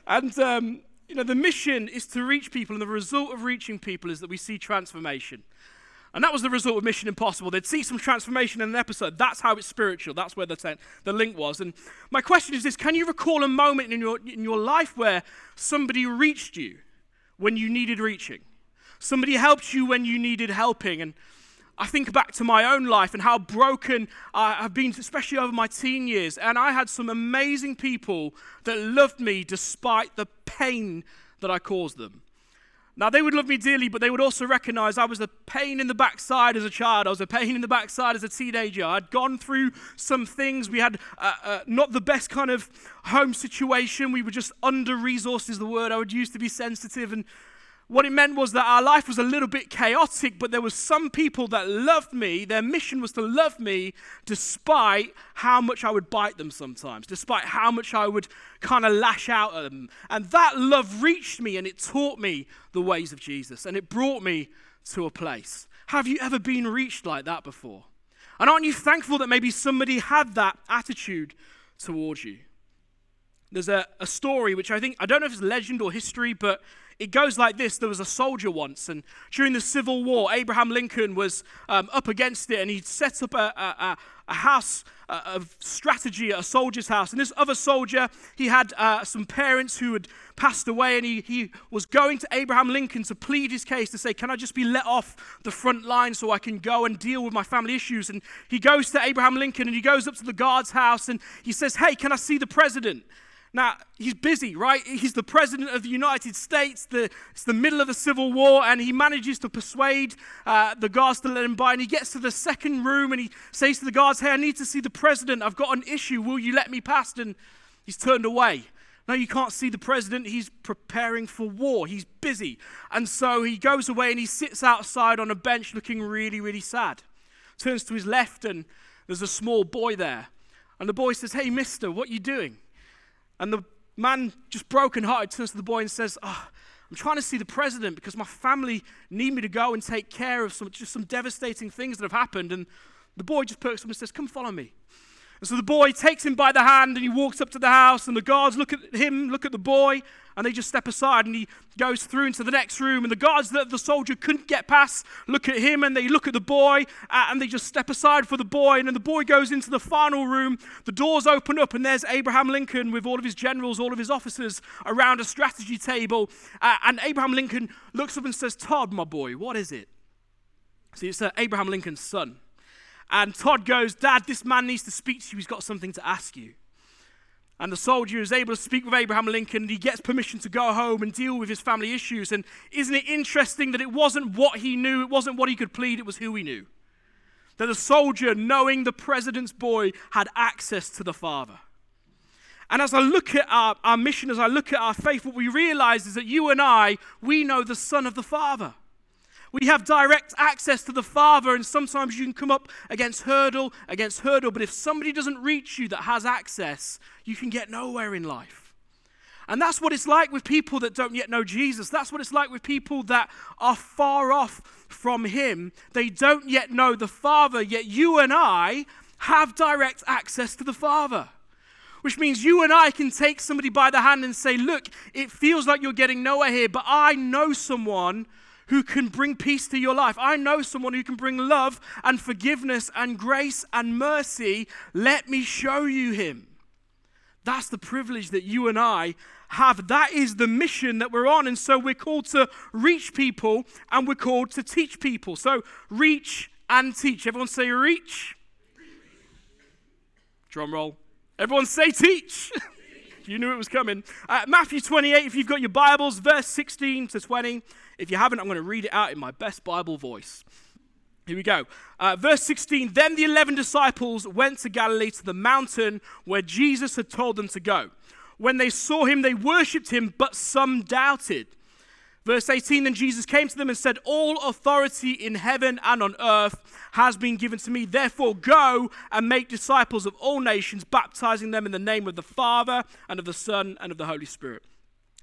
And, 0.08 0.38
um, 0.40 0.82
you 1.08 1.14
know, 1.14 1.24
the 1.24 1.36
mission 1.36 1.88
is 1.88 2.08
to 2.08 2.24
reach 2.24 2.52
people, 2.52 2.74
and 2.74 2.82
the 2.82 2.88
result 2.88 3.32
of 3.32 3.44
reaching 3.44 3.78
people 3.78 4.10
is 4.10 4.22
that 4.22 4.30
we 4.30 4.38
see 4.38 4.58
transformation. 4.58 5.44
And 6.14 6.24
that 6.24 6.34
was 6.34 6.42
the 6.42 6.50
result 6.50 6.78
of 6.78 6.84
Mission 6.84 7.08
Impossible. 7.08 7.52
They'd 7.52 7.66
see 7.66 7.84
some 7.84 7.98
transformation 7.98 8.62
in 8.62 8.70
an 8.70 8.76
episode. 8.76 9.18
That's 9.18 9.40
how 9.40 9.56
it's 9.56 9.68
spiritual. 9.68 10.14
That's 10.14 10.36
where 10.36 10.46
the, 10.46 10.78
the 11.06 11.14
link 11.14 11.38
was. 11.38 11.62
And 11.62 11.74
my 12.10 12.20
question 12.22 12.54
is 12.54 12.64
this 12.64 12.76
Can 12.76 12.96
you 12.96 13.06
recall 13.06 13.44
a 13.44 13.48
moment 13.48 13.94
in 13.94 14.02
your, 14.02 14.20
in 14.26 14.44
your 14.44 14.58
life 14.58 14.98
where 14.98 15.24
somebody 15.56 16.06
reached 16.06 16.58
you 16.58 16.80
when 17.38 17.56
you 17.56 17.70
needed 17.70 18.00
reaching? 18.00 18.40
Somebody 19.00 19.36
helped 19.36 19.74
you 19.74 19.86
when 19.86 20.04
you 20.04 20.20
needed 20.20 20.50
helping. 20.50 21.02
And 21.02 21.14
I 21.78 21.88
think 21.88 22.12
back 22.12 22.34
to 22.34 22.44
my 22.44 22.66
own 22.66 22.86
life 22.86 23.14
and 23.14 23.24
how 23.24 23.40
broken 23.40 24.08
I 24.34 24.54
have 24.54 24.74
been, 24.74 24.94
especially 25.00 25.38
over 25.38 25.54
my 25.54 25.68
teen 25.68 26.08
years. 26.08 26.38
And 26.38 26.60
I 26.60 26.74
had 26.74 26.90
some 26.90 27.10
amazing 27.10 27.78
people 27.78 28.36
that 28.66 28.78
loved 28.78 29.20
me 29.20 29.44
despite 29.44 30.16
the 30.18 30.28
pain 30.46 31.04
that 31.40 31.50
I 31.50 31.58
caused 31.58 31.98
them. 31.98 32.22
Now, 32.98 33.10
they 33.10 33.22
would 33.22 33.34
love 33.34 33.48
me 33.48 33.58
dearly, 33.58 33.88
but 33.88 34.02
they 34.02 34.10
would 34.10 34.22
also 34.22 34.46
recognize 34.46 34.98
I 34.98 35.06
was 35.06 35.20
a 35.22 35.28
pain 35.28 35.80
in 35.80 35.88
the 35.88 35.96
backside 35.96 36.58
as 36.58 36.66
a 36.66 36.70
child. 36.70 37.08
I 37.08 37.10
was 37.10 37.22
a 37.22 37.28
pain 37.28 37.56
in 37.56 37.62
the 37.62 37.68
backside 37.68 38.16
as 38.16 38.24
a 38.24 38.30
teenager. 38.30 38.84
I'd 38.84 39.10
gone 39.12 39.38
through 39.38 39.72
some 39.96 40.26
things. 40.26 40.70
We 40.70 40.80
had 40.80 41.00
uh, 41.18 41.34
uh, 41.44 41.60
not 41.68 41.94
the 41.94 42.02
best 42.02 42.30
kind 42.30 42.52
of 42.52 42.70
home 43.06 43.34
situation. 43.34 44.12
We 44.12 44.22
were 44.22 44.32
just 44.32 44.52
under 44.62 44.96
resourced, 44.96 45.50
is 45.50 45.58
the 45.58 45.66
word 45.66 45.92
I 45.92 45.98
would 45.98 46.12
use 46.12 46.30
to 46.32 46.40
be 46.40 46.50
sensitive. 46.50 47.14
And 47.14 47.24
what 47.92 48.06
it 48.06 48.12
meant 48.14 48.38
was 48.38 48.54
that 48.54 48.66
our 48.66 48.82
life 48.82 49.06
was 49.10 49.18
a 49.18 49.24
little 49.24 49.50
bit 49.50 49.70
chaotic, 49.70 50.40
but 50.40 50.50
there 50.50 50.62
was 50.62 50.74
some 50.74 51.10
people 51.10 51.46
that 51.50 51.68
loved 51.68 52.14
me. 52.14 52.46
Their 52.46 52.62
mission 52.62 53.02
was 53.02 53.12
to 53.12 53.22
love 53.22 53.60
me 53.60 53.94
despite 54.26 55.14
how 55.34 55.60
much 55.60 55.84
I 55.84 55.92
would 55.92 56.10
bite 56.10 56.38
them 56.38 56.52
sometimes, 56.52 57.06
despite 57.06 57.44
how 57.44 57.70
much 57.70 57.94
I 57.94 58.08
would 58.08 58.30
kind 58.62 58.86
of 58.86 58.94
lash 58.94 59.28
out 59.28 59.54
at 59.56 59.64
them. 59.64 59.90
And 60.10 60.24
that 60.28 60.58
love 60.58 61.04
reached 61.04 61.42
me 61.42 61.58
and 61.58 61.68
it 61.68 61.80
taught 61.80 62.18
me 62.18 62.48
the 62.72 62.82
ways 62.82 63.12
of 63.12 63.20
Jesus 63.20 63.66
and 63.66 63.76
it 63.76 63.90
brought 63.90 64.24
me 64.24 64.48
to 64.92 65.06
a 65.06 65.12
place. 65.12 65.68
Have 65.88 66.08
you 66.08 66.18
ever 66.22 66.40
been 66.40 66.68
reached 66.68 67.06
like 67.06 67.26
that 67.26 67.44
before? 67.44 67.84
And 68.40 68.50
aren't 68.50 68.64
you 68.64 68.72
thankful 68.72 69.18
that 69.18 69.28
maybe 69.28 69.52
somebody 69.52 70.00
had 70.00 70.36
that 70.36 70.58
attitude 70.70 71.36
towards 71.78 72.24
you? 72.24 72.38
There's 73.52 73.68
a, 73.68 73.86
a 74.00 74.08
story 74.08 74.56
which 74.56 74.72
I 74.72 74.80
think, 74.80 74.96
I 74.98 75.06
don't 75.06 75.20
know 75.20 75.26
if 75.26 75.34
it's 75.34 75.42
legend 75.42 75.82
or 75.82 75.92
history, 75.92 76.32
but 76.34 76.62
it 77.02 77.10
goes 77.10 77.40
like 77.40 77.58
this 77.58 77.80
There 77.80 77.90
was 77.90 78.00
a 78.00 78.06
soldier 78.06 78.52
once, 78.52 78.88
and 78.88 79.02
during 79.32 79.54
the 79.54 79.62
Civil 79.62 80.04
War, 80.04 80.32
Abraham 80.32 80.70
Lincoln 80.70 81.16
was 81.16 81.44
um, 81.68 81.90
up 81.92 82.08
against 82.08 82.52
it, 82.52 82.60
and 82.60 82.70
he 82.70 82.80
set 82.82 83.24
up 83.24 83.34
a, 83.34 83.52
a, 83.58 83.98
a 84.28 84.34
house 84.34 84.84
of 85.10 85.58
strategy 85.60 86.32
at 86.32 86.40
a 86.40 86.44
soldier's 86.44 86.88
house. 86.88 87.12
And 87.12 87.20
this 87.20 87.34
other 87.36 87.56
soldier, 87.56 88.08
he 88.38 88.48
had 88.48 88.72
uh, 88.78 89.04
some 89.04 89.26
parents 89.26 89.80
who 89.80 89.94
had 89.94 90.08
passed 90.36 90.68
away, 90.68 90.98
and 90.98 91.06
he, 91.06 91.22
he 91.22 91.52
was 91.72 91.88
going 91.88 92.20
to 92.20 92.28
Abraham 92.32 92.70
Lincoln 92.70 93.04
to 93.04 93.16
plead 93.16 93.52
his 93.52 93.66
case 93.66 93.90
to 93.90 93.98
say, 93.98 94.14
Can 94.14 94.30
I 94.30 94.36
just 94.36 94.54
be 94.54 94.64
let 94.64 94.86
off 94.86 95.40
the 95.44 95.52
front 95.52 95.84
line 95.84 96.14
so 96.14 96.30
I 96.30 96.38
can 96.38 96.60
go 96.60 96.86
and 96.86 97.00
deal 97.00 97.24
with 97.24 97.34
my 97.34 97.44
family 97.44 97.74
issues? 97.74 98.12
And 98.12 98.22
he 98.48 98.60
goes 98.60 98.92
to 98.92 99.02
Abraham 99.02 99.36
Lincoln 99.36 99.68
and 99.68 99.76
he 99.76 99.82
goes 99.82 100.08
up 100.08 100.16
to 100.16 100.24
the 100.24 100.34
guard's 100.34 100.70
house 100.70 101.10
and 101.10 101.20
he 101.42 101.52
says, 101.52 101.78
Hey, 101.78 101.96
can 101.96 102.12
I 102.12 102.18
see 102.18 102.38
the 102.38 102.48
president? 102.48 103.04
Now, 103.54 103.76
he's 103.98 104.14
busy, 104.14 104.56
right? 104.56 104.82
He's 104.86 105.12
the 105.12 105.24
president 105.24 105.72
of 105.72 105.84
the 105.84 105.90
United 105.90 106.38
States. 106.38 106.86
The, 106.86 107.10
it's 107.32 107.44
the 107.44 107.54
middle 107.54 107.82
of 107.82 107.88
the 107.88 107.94
Civil 107.94 108.32
War, 108.32 108.64
and 108.64 108.80
he 108.80 108.94
manages 108.94 109.40
to 109.40 109.50
persuade 109.50 110.16
uh, 110.46 110.74
the 110.76 110.88
guards 110.88 111.20
to 111.22 111.28
let 111.28 111.44
him 111.44 111.56
by. 111.56 111.74
And 111.74 111.82
he 111.82 111.88
gets 111.88 112.14
to 112.14 112.20
the 112.20 112.32
second 112.32 112.86
room 112.86 113.12
and 113.12 113.20
he 113.20 113.30
says 113.52 113.80
to 113.80 113.86
the 113.86 113.92
guards, 113.92 114.22
Hey, 114.22 114.30
I 114.30 114.38
need 114.38 114.56
to 114.58 114.66
see 114.66 114.80
the 114.80 114.90
president. 114.90 115.44
I've 115.44 115.58
got 115.58 115.76
an 115.76 115.84
issue. 115.86 116.22
Will 116.22 116.40
you 116.40 116.56
let 116.56 116.72
me 116.72 116.80
past? 116.80 117.20
And 117.20 117.36
he's 117.86 117.98
turned 117.98 118.24
away. 118.24 118.64
No, 119.10 119.16
you 119.16 119.28
can't 119.28 119.52
see 119.52 119.70
the 119.70 119.78
president. 119.78 120.28
He's 120.28 120.50
preparing 120.64 121.28
for 121.28 121.50
war. 121.50 121.88
He's 121.88 122.06
busy. 122.06 122.58
And 122.90 123.10
so 123.10 123.44
he 123.44 123.58
goes 123.58 123.90
away 123.90 124.12
and 124.12 124.20
he 124.20 124.28
sits 124.28 124.64
outside 124.64 125.20
on 125.20 125.30
a 125.30 125.36
bench 125.36 125.74
looking 125.74 126.02
really, 126.02 126.40
really 126.40 126.62
sad. 126.62 127.04
Turns 127.58 127.84
to 127.86 127.94
his 127.94 128.06
left, 128.06 128.46
and 128.46 128.64
there's 129.08 129.22
a 129.22 129.28
small 129.28 129.66
boy 129.66 129.98
there. 129.98 130.28
And 130.80 130.88
the 130.88 130.94
boy 130.94 131.12
says, 131.14 131.34
Hey, 131.34 131.50
mister, 131.50 131.92
what 131.92 132.08
are 132.08 132.14
you 132.14 132.20
doing? 132.20 132.58
And 133.42 133.52
the 133.52 133.64
man, 133.98 134.32
just 134.50 134.70
broken 134.70 135.04
hearted, 135.04 135.32
turns 135.32 135.52
to 135.52 135.58
the 135.58 135.64
boy 135.64 135.80
and 135.80 135.92
says, 135.92 136.18
oh, 136.22 136.48
I'm 136.90 136.96
trying 136.96 137.16
to 137.16 137.24
see 137.24 137.38
the 137.38 137.46
president 137.46 137.96
because 137.96 138.16
my 138.16 138.24
family 138.24 138.84
need 139.10 139.34
me 139.34 139.42
to 139.42 139.50
go 139.50 139.74
and 139.74 139.82
take 139.82 140.12
care 140.12 140.46
of 140.46 140.54
some, 140.54 140.70
just 140.70 140.94
some 140.94 141.06
devastating 141.06 141.72
things 141.72 141.98
that 141.98 142.04
have 142.04 142.12
happened. 142.12 142.52
And 142.52 142.68
the 143.18 143.24
boy 143.24 143.44
just 143.44 143.60
perks 143.60 143.82
up 143.82 143.88
and 143.88 143.96
says, 143.96 144.12
Come 144.12 144.28
follow 144.28 144.52
me. 144.52 144.74
And 145.42 145.48
so 145.48 145.56
the 145.56 145.64
boy 145.64 145.92
takes 145.92 146.24
him 146.24 146.36
by 146.36 146.52
the 146.52 146.64
hand 146.64 146.96
and 146.98 147.04
he 147.04 147.10
walks 147.10 147.42
up 147.42 147.50
to 147.50 147.60
the 147.60 147.68
house, 147.68 148.08
and 148.08 148.16
the 148.16 148.22
guards 148.22 148.58
look 148.58 148.72
at 148.72 148.80
him, 148.94 149.30
look 149.30 149.44
at 149.44 149.52
the 149.52 149.58
boy, 149.58 150.02
and 150.38 150.46
they 150.46 150.52
just 150.52 150.70
step 150.70 150.88
aside 150.88 151.26
and 151.26 151.36
he 151.36 151.48
goes 151.78 152.04
through 152.04 152.28
into 152.28 152.44
the 152.44 152.52
next 152.52 152.80
room. 152.80 153.04
And 153.04 153.12
the 153.12 153.18
guards 153.18 153.50
that 153.50 153.70
the 153.70 153.78
soldier 153.78 154.16
couldn't 154.16 154.48
get 154.48 154.68
past 154.68 155.06
look 155.28 155.50
at 155.50 155.58
him 155.58 155.84
and 155.84 155.96
they 155.98 156.08
look 156.08 156.28
at 156.28 156.34
the 156.34 156.40
boy 156.40 156.86
uh, 157.10 157.28
and 157.30 157.42
they 157.42 157.48
just 157.48 157.68
step 157.68 157.90
aside 157.90 158.28
for 158.28 158.38
the 158.38 158.46
boy. 158.46 158.80
And 158.80 158.88
then 158.88 158.94
the 158.94 159.00
boy 159.00 159.24
goes 159.24 159.52
into 159.52 159.70
the 159.70 159.80
final 159.80 160.28
room. 160.28 160.58
The 160.86 160.92
doors 160.92 161.28
open 161.28 161.60
up, 161.60 161.74
and 161.74 161.86
there's 161.86 162.06
Abraham 162.06 162.48
Lincoln 162.48 162.92
with 162.92 163.06
all 163.06 163.18
of 163.18 163.26
his 163.26 163.36
generals, 163.36 163.80
all 163.80 163.92
of 163.92 164.00
his 164.00 164.10
officers 164.10 164.62
around 164.86 165.20
a 165.20 165.24
strategy 165.24 165.78
table. 165.78 166.30
Uh, 166.62 166.78
and 166.86 167.00
Abraham 167.04 167.34
Lincoln 167.34 167.70
looks 167.94 168.18
up 168.18 168.26
and 168.26 168.34
says, 168.34 168.56
Todd, 168.56 168.94
my 168.94 169.04
boy, 169.04 169.34
what 169.34 169.58
is 169.58 169.72
it? 169.72 169.90
See, 170.96 171.10
it's 171.10 171.22
uh, 171.22 171.32
Abraham 171.38 171.68
Lincoln's 171.68 172.02
son. 172.02 172.38
And 173.12 173.36
Todd 173.36 173.66
goes, 173.66 173.94
Dad, 173.94 174.24
this 174.26 174.46
man 174.46 174.66
needs 174.66 174.84
to 174.84 174.92
speak 174.92 175.22
to 175.22 175.28
you. 175.32 175.38
He's 175.38 175.48
got 175.48 175.64
something 175.64 175.92
to 175.94 176.08
ask 176.08 176.38
you. 176.38 176.54
And 177.60 177.72
the 177.72 177.78
soldier 177.78 178.20
is 178.20 178.32
able 178.32 178.56
to 178.56 178.62
speak 178.62 178.86
with 178.86 178.94
Abraham 178.96 179.28
Lincoln 179.28 179.70
he 179.70 179.78
gets 179.78 180.02
permission 180.02 180.40
to 180.40 180.50
go 180.50 180.74
home 180.74 181.04
and 181.04 181.14
deal 181.14 181.38
with 181.38 181.48
his 181.48 181.62
family 181.62 181.94
issues. 181.94 182.32
And 182.32 182.44
isn't 182.72 182.96
it 182.96 183.08
interesting 183.08 183.72
that 183.74 183.82
it 183.82 183.92
wasn't 183.92 184.36
what 184.36 184.62
he 184.62 184.76
knew, 184.76 185.04
it 185.04 185.10
wasn't 185.10 185.38
what 185.38 185.48
he 185.48 185.56
could 185.56 185.72
plead, 185.72 186.00
it 186.00 186.06
was 186.06 186.18
who 186.18 186.34
he 186.34 186.42
knew? 186.42 186.66
That 187.58 187.68
the 187.68 187.76
soldier, 187.76 188.34
knowing 188.34 188.84
the 188.84 188.94
president's 188.94 189.52
boy, 189.52 189.92
had 190.12 190.28
access 190.36 190.90
to 190.92 191.04
the 191.04 191.14
father. 191.14 191.60
And 192.72 192.82
as 192.82 192.94
I 192.94 193.02
look 193.02 193.36
at 193.36 193.46
our, 193.50 193.76
our 193.84 193.98
mission, 193.98 194.32
as 194.32 194.40
I 194.40 194.48
look 194.48 194.74
at 194.74 194.80
our 194.80 194.96
faith, 194.96 195.26
what 195.26 195.36
we 195.36 195.50
realize 195.50 196.08
is 196.08 196.16
that 196.16 196.26
you 196.26 196.50
and 196.50 196.62
I, 196.62 196.98
we 197.22 197.44
know 197.44 197.64
the 197.64 197.76
Son 197.76 198.08
of 198.08 198.16
the 198.16 198.24
Father. 198.24 198.74
We 199.52 199.68
have 199.68 199.84
direct 199.84 200.34
access 200.38 200.84
to 200.84 200.94
the 200.94 201.04
Father, 201.04 201.54
and 201.54 201.66
sometimes 201.66 202.18
you 202.18 202.24
can 202.24 202.34
come 202.34 202.52
up 202.52 202.70
against 202.90 203.24
hurdle, 203.24 203.74
against 203.90 204.22
hurdle, 204.22 204.52
but 204.52 204.62
if 204.62 204.72
somebody 204.72 205.12
doesn't 205.12 205.38
reach 205.40 205.78
you 205.78 205.90
that 205.90 206.04
has 206.04 206.26
access, 206.26 207.00
you 207.26 207.36
can 207.36 207.50
get 207.50 207.70
nowhere 207.70 208.16
in 208.16 208.24
life. 208.24 208.74
And 209.50 209.62
that's 209.62 209.82
what 209.82 209.92
it's 209.92 210.08
like 210.08 210.32
with 210.32 210.46
people 210.46 210.80
that 210.80 210.94
don't 210.94 211.14
yet 211.14 211.30
know 211.30 211.44
Jesus. 211.44 211.90
That's 211.90 212.12
what 212.12 212.22
it's 212.22 212.32
like 212.32 212.50
with 212.50 212.64
people 212.64 213.04
that 213.04 213.30
are 213.58 213.76
far 213.76 214.32
off 214.32 214.62
from 214.88 215.26
Him. 215.26 215.74
They 215.92 216.08
don't 216.08 216.48
yet 216.48 216.72
know 216.72 216.96
the 216.96 217.08
Father, 217.08 217.62
yet 217.62 217.86
you 217.86 218.20
and 218.20 218.32
I 218.32 218.86
have 219.18 219.56
direct 219.56 220.06
access 220.08 220.56
to 220.56 220.64
the 220.64 220.74
Father. 220.74 221.28
Which 222.02 222.18
means 222.18 222.46
you 222.46 222.64
and 222.64 222.72
I 222.72 222.92
can 222.92 223.12
take 223.12 223.42
somebody 223.42 223.70
by 223.70 223.92
the 223.92 224.02
hand 224.02 224.24
and 224.24 224.36
say, 224.36 224.56
Look, 224.56 224.88
it 225.14 225.30
feels 225.30 225.68
like 225.68 225.82
you're 225.82 225.92
getting 225.92 226.24
nowhere 226.24 226.52
here, 226.52 226.70
but 226.70 226.84
I 226.88 227.14
know 227.14 227.52
someone 227.52 228.28
who 228.72 228.84
can 228.84 229.10
bring 229.10 229.36
peace 229.36 229.68
to 229.68 229.78
your 229.78 229.94
life. 229.94 230.16
I 230.18 230.38
know 230.38 230.62
someone 230.62 230.94
who 230.94 231.04
can 231.04 231.18
bring 231.18 231.36
love 231.38 231.82
and 232.06 232.22
forgiveness 232.22 232.90
and 232.96 233.20
grace 233.20 233.66
and 233.74 234.00
mercy. 234.00 234.66
Let 234.94 235.28
me 235.28 235.42
show 235.42 235.84
you 235.84 236.14
him. 236.14 236.48
That's 237.44 237.68
the 237.68 237.78
privilege 237.78 238.30
that 238.30 238.44
you 238.44 238.70
and 238.70 238.80
I 238.80 239.16
have. 239.50 239.90
That 239.90 240.14
is 240.14 240.38
the 240.38 240.48
mission 240.48 241.00
that 241.00 241.12
we're 241.12 241.28
on. 241.28 241.48
And 241.48 241.58
so 241.58 241.78
we're 241.78 241.94
called 241.94 242.28
to 242.28 242.48
reach 242.72 243.14
people 243.14 243.66
and 243.92 244.08
we're 244.08 244.16
called 244.16 244.52
to 244.52 244.64
teach 244.64 245.02
people. 245.02 245.36
So 245.36 245.64
reach 245.90 246.50
and 246.70 246.96
teach. 246.96 247.28
Everyone 247.28 247.50
say 247.50 247.70
reach. 247.72 248.38
Drum 250.48 250.74
roll. 250.74 250.96
Everyone 251.38 251.66
say 251.66 251.92
teach. 251.92 252.54
you 253.28 253.38
knew 253.38 253.52
it 253.52 253.58
was 253.58 253.68
coming. 253.68 254.06
Uh, 254.30 254.46
Matthew 254.48 254.80
28, 254.80 255.26
if 255.26 255.36
you've 255.36 255.48
got 255.48 255.60
your 255.60 255.70
Bibles, 255.70 256.20
verse 256.20 256.48
16 256.48 257.08
to 257.10 257.20
20. 257.20 257.62
If 258.02 258.10
you 258.10 258.18
haven't, 258.18 258.40
I'm 258.40 258.48
going 258.48 258.56
to 258.56 258.64
read 258.64 258.86
it 258.86 258.94
out 258.94 259.12
in 259.12 259.20
my 259.20 259.30
best 259.30 259.64
Bible 259.64 259.96
voice. 259.96 260.44
Here 261.28 261.36
we 261.36 261.44
go. 261.44 261.66
Uh, 262.00 262.16
verse 262.16 262.42
16 262.42 262.94
Then 262.94 263.16
the 263.16 263.26
11 263.26 263.54
disciples 263.54 264.28
went 264.28 264.58
to 264.60 264.70
Galilee 264.70 265.12
to 265.12 265.24
the 265.24 265.36
mountain 265.36 266.02
where 266.26 266.42
Jesus 266.42 266.96
had 266.96 267.12
told 267.12 267.36
them 267.36 267.48
to 267.50 267.60
go. 267.60 267.92
When 268.40 268.58
they 268.58 268.72
saw 268.72 269.06
him, 269.06 269.22
they 269.22 269.36
worshipped 269.36 269.92
him, 269.92 270.16
but 270.18 270.34
some 270.34 270.82
doubted. 270.82 271.46
Verse 272.26 272.50
18 272.50 272.86
Then 272.86 272.96
Jesus 272.96 273.28
came 273.28 273.48
to 273.48 273.56
them 273.56 273.70
and 273.70 273.78
said, 273.78 274.00
All 274.04 274.50
authority 274.50 275.12
in 275.12 275.36
heaven 275.36 275.80
and 275.84 276.02
on 276.02 276.16
earth 276.20 276.56
has 276.94 277.18
been 277.18 277.38
given 277.38 277.60
to 277.60 277.70
me. 277.70 277.86
Therefore, 277.86 278.34
go 278.36 278.90
and 279.12 279.30
make 279.30 279.48
disciples 279.48 280.08
of 280.08 280.16
all 280.16 280.40
nations, 280.40 280.84
baptizing 280.84 281.52
them 281.52 281.68
in 281.68 281.72
the 281.72 281.78
name 281.78 282.08
of 282.08 282.16
the 282.16 282.24
Father 282.24 282.84
and 283.08 283.20
of 283.20 283.26
the 283.26 283.34
Son 283.34 283.78
and 283.80 283.92
of 283.92 284.00
the 284.00 284.08
Holy 284.08 284.26
Spirit 284.26 284.64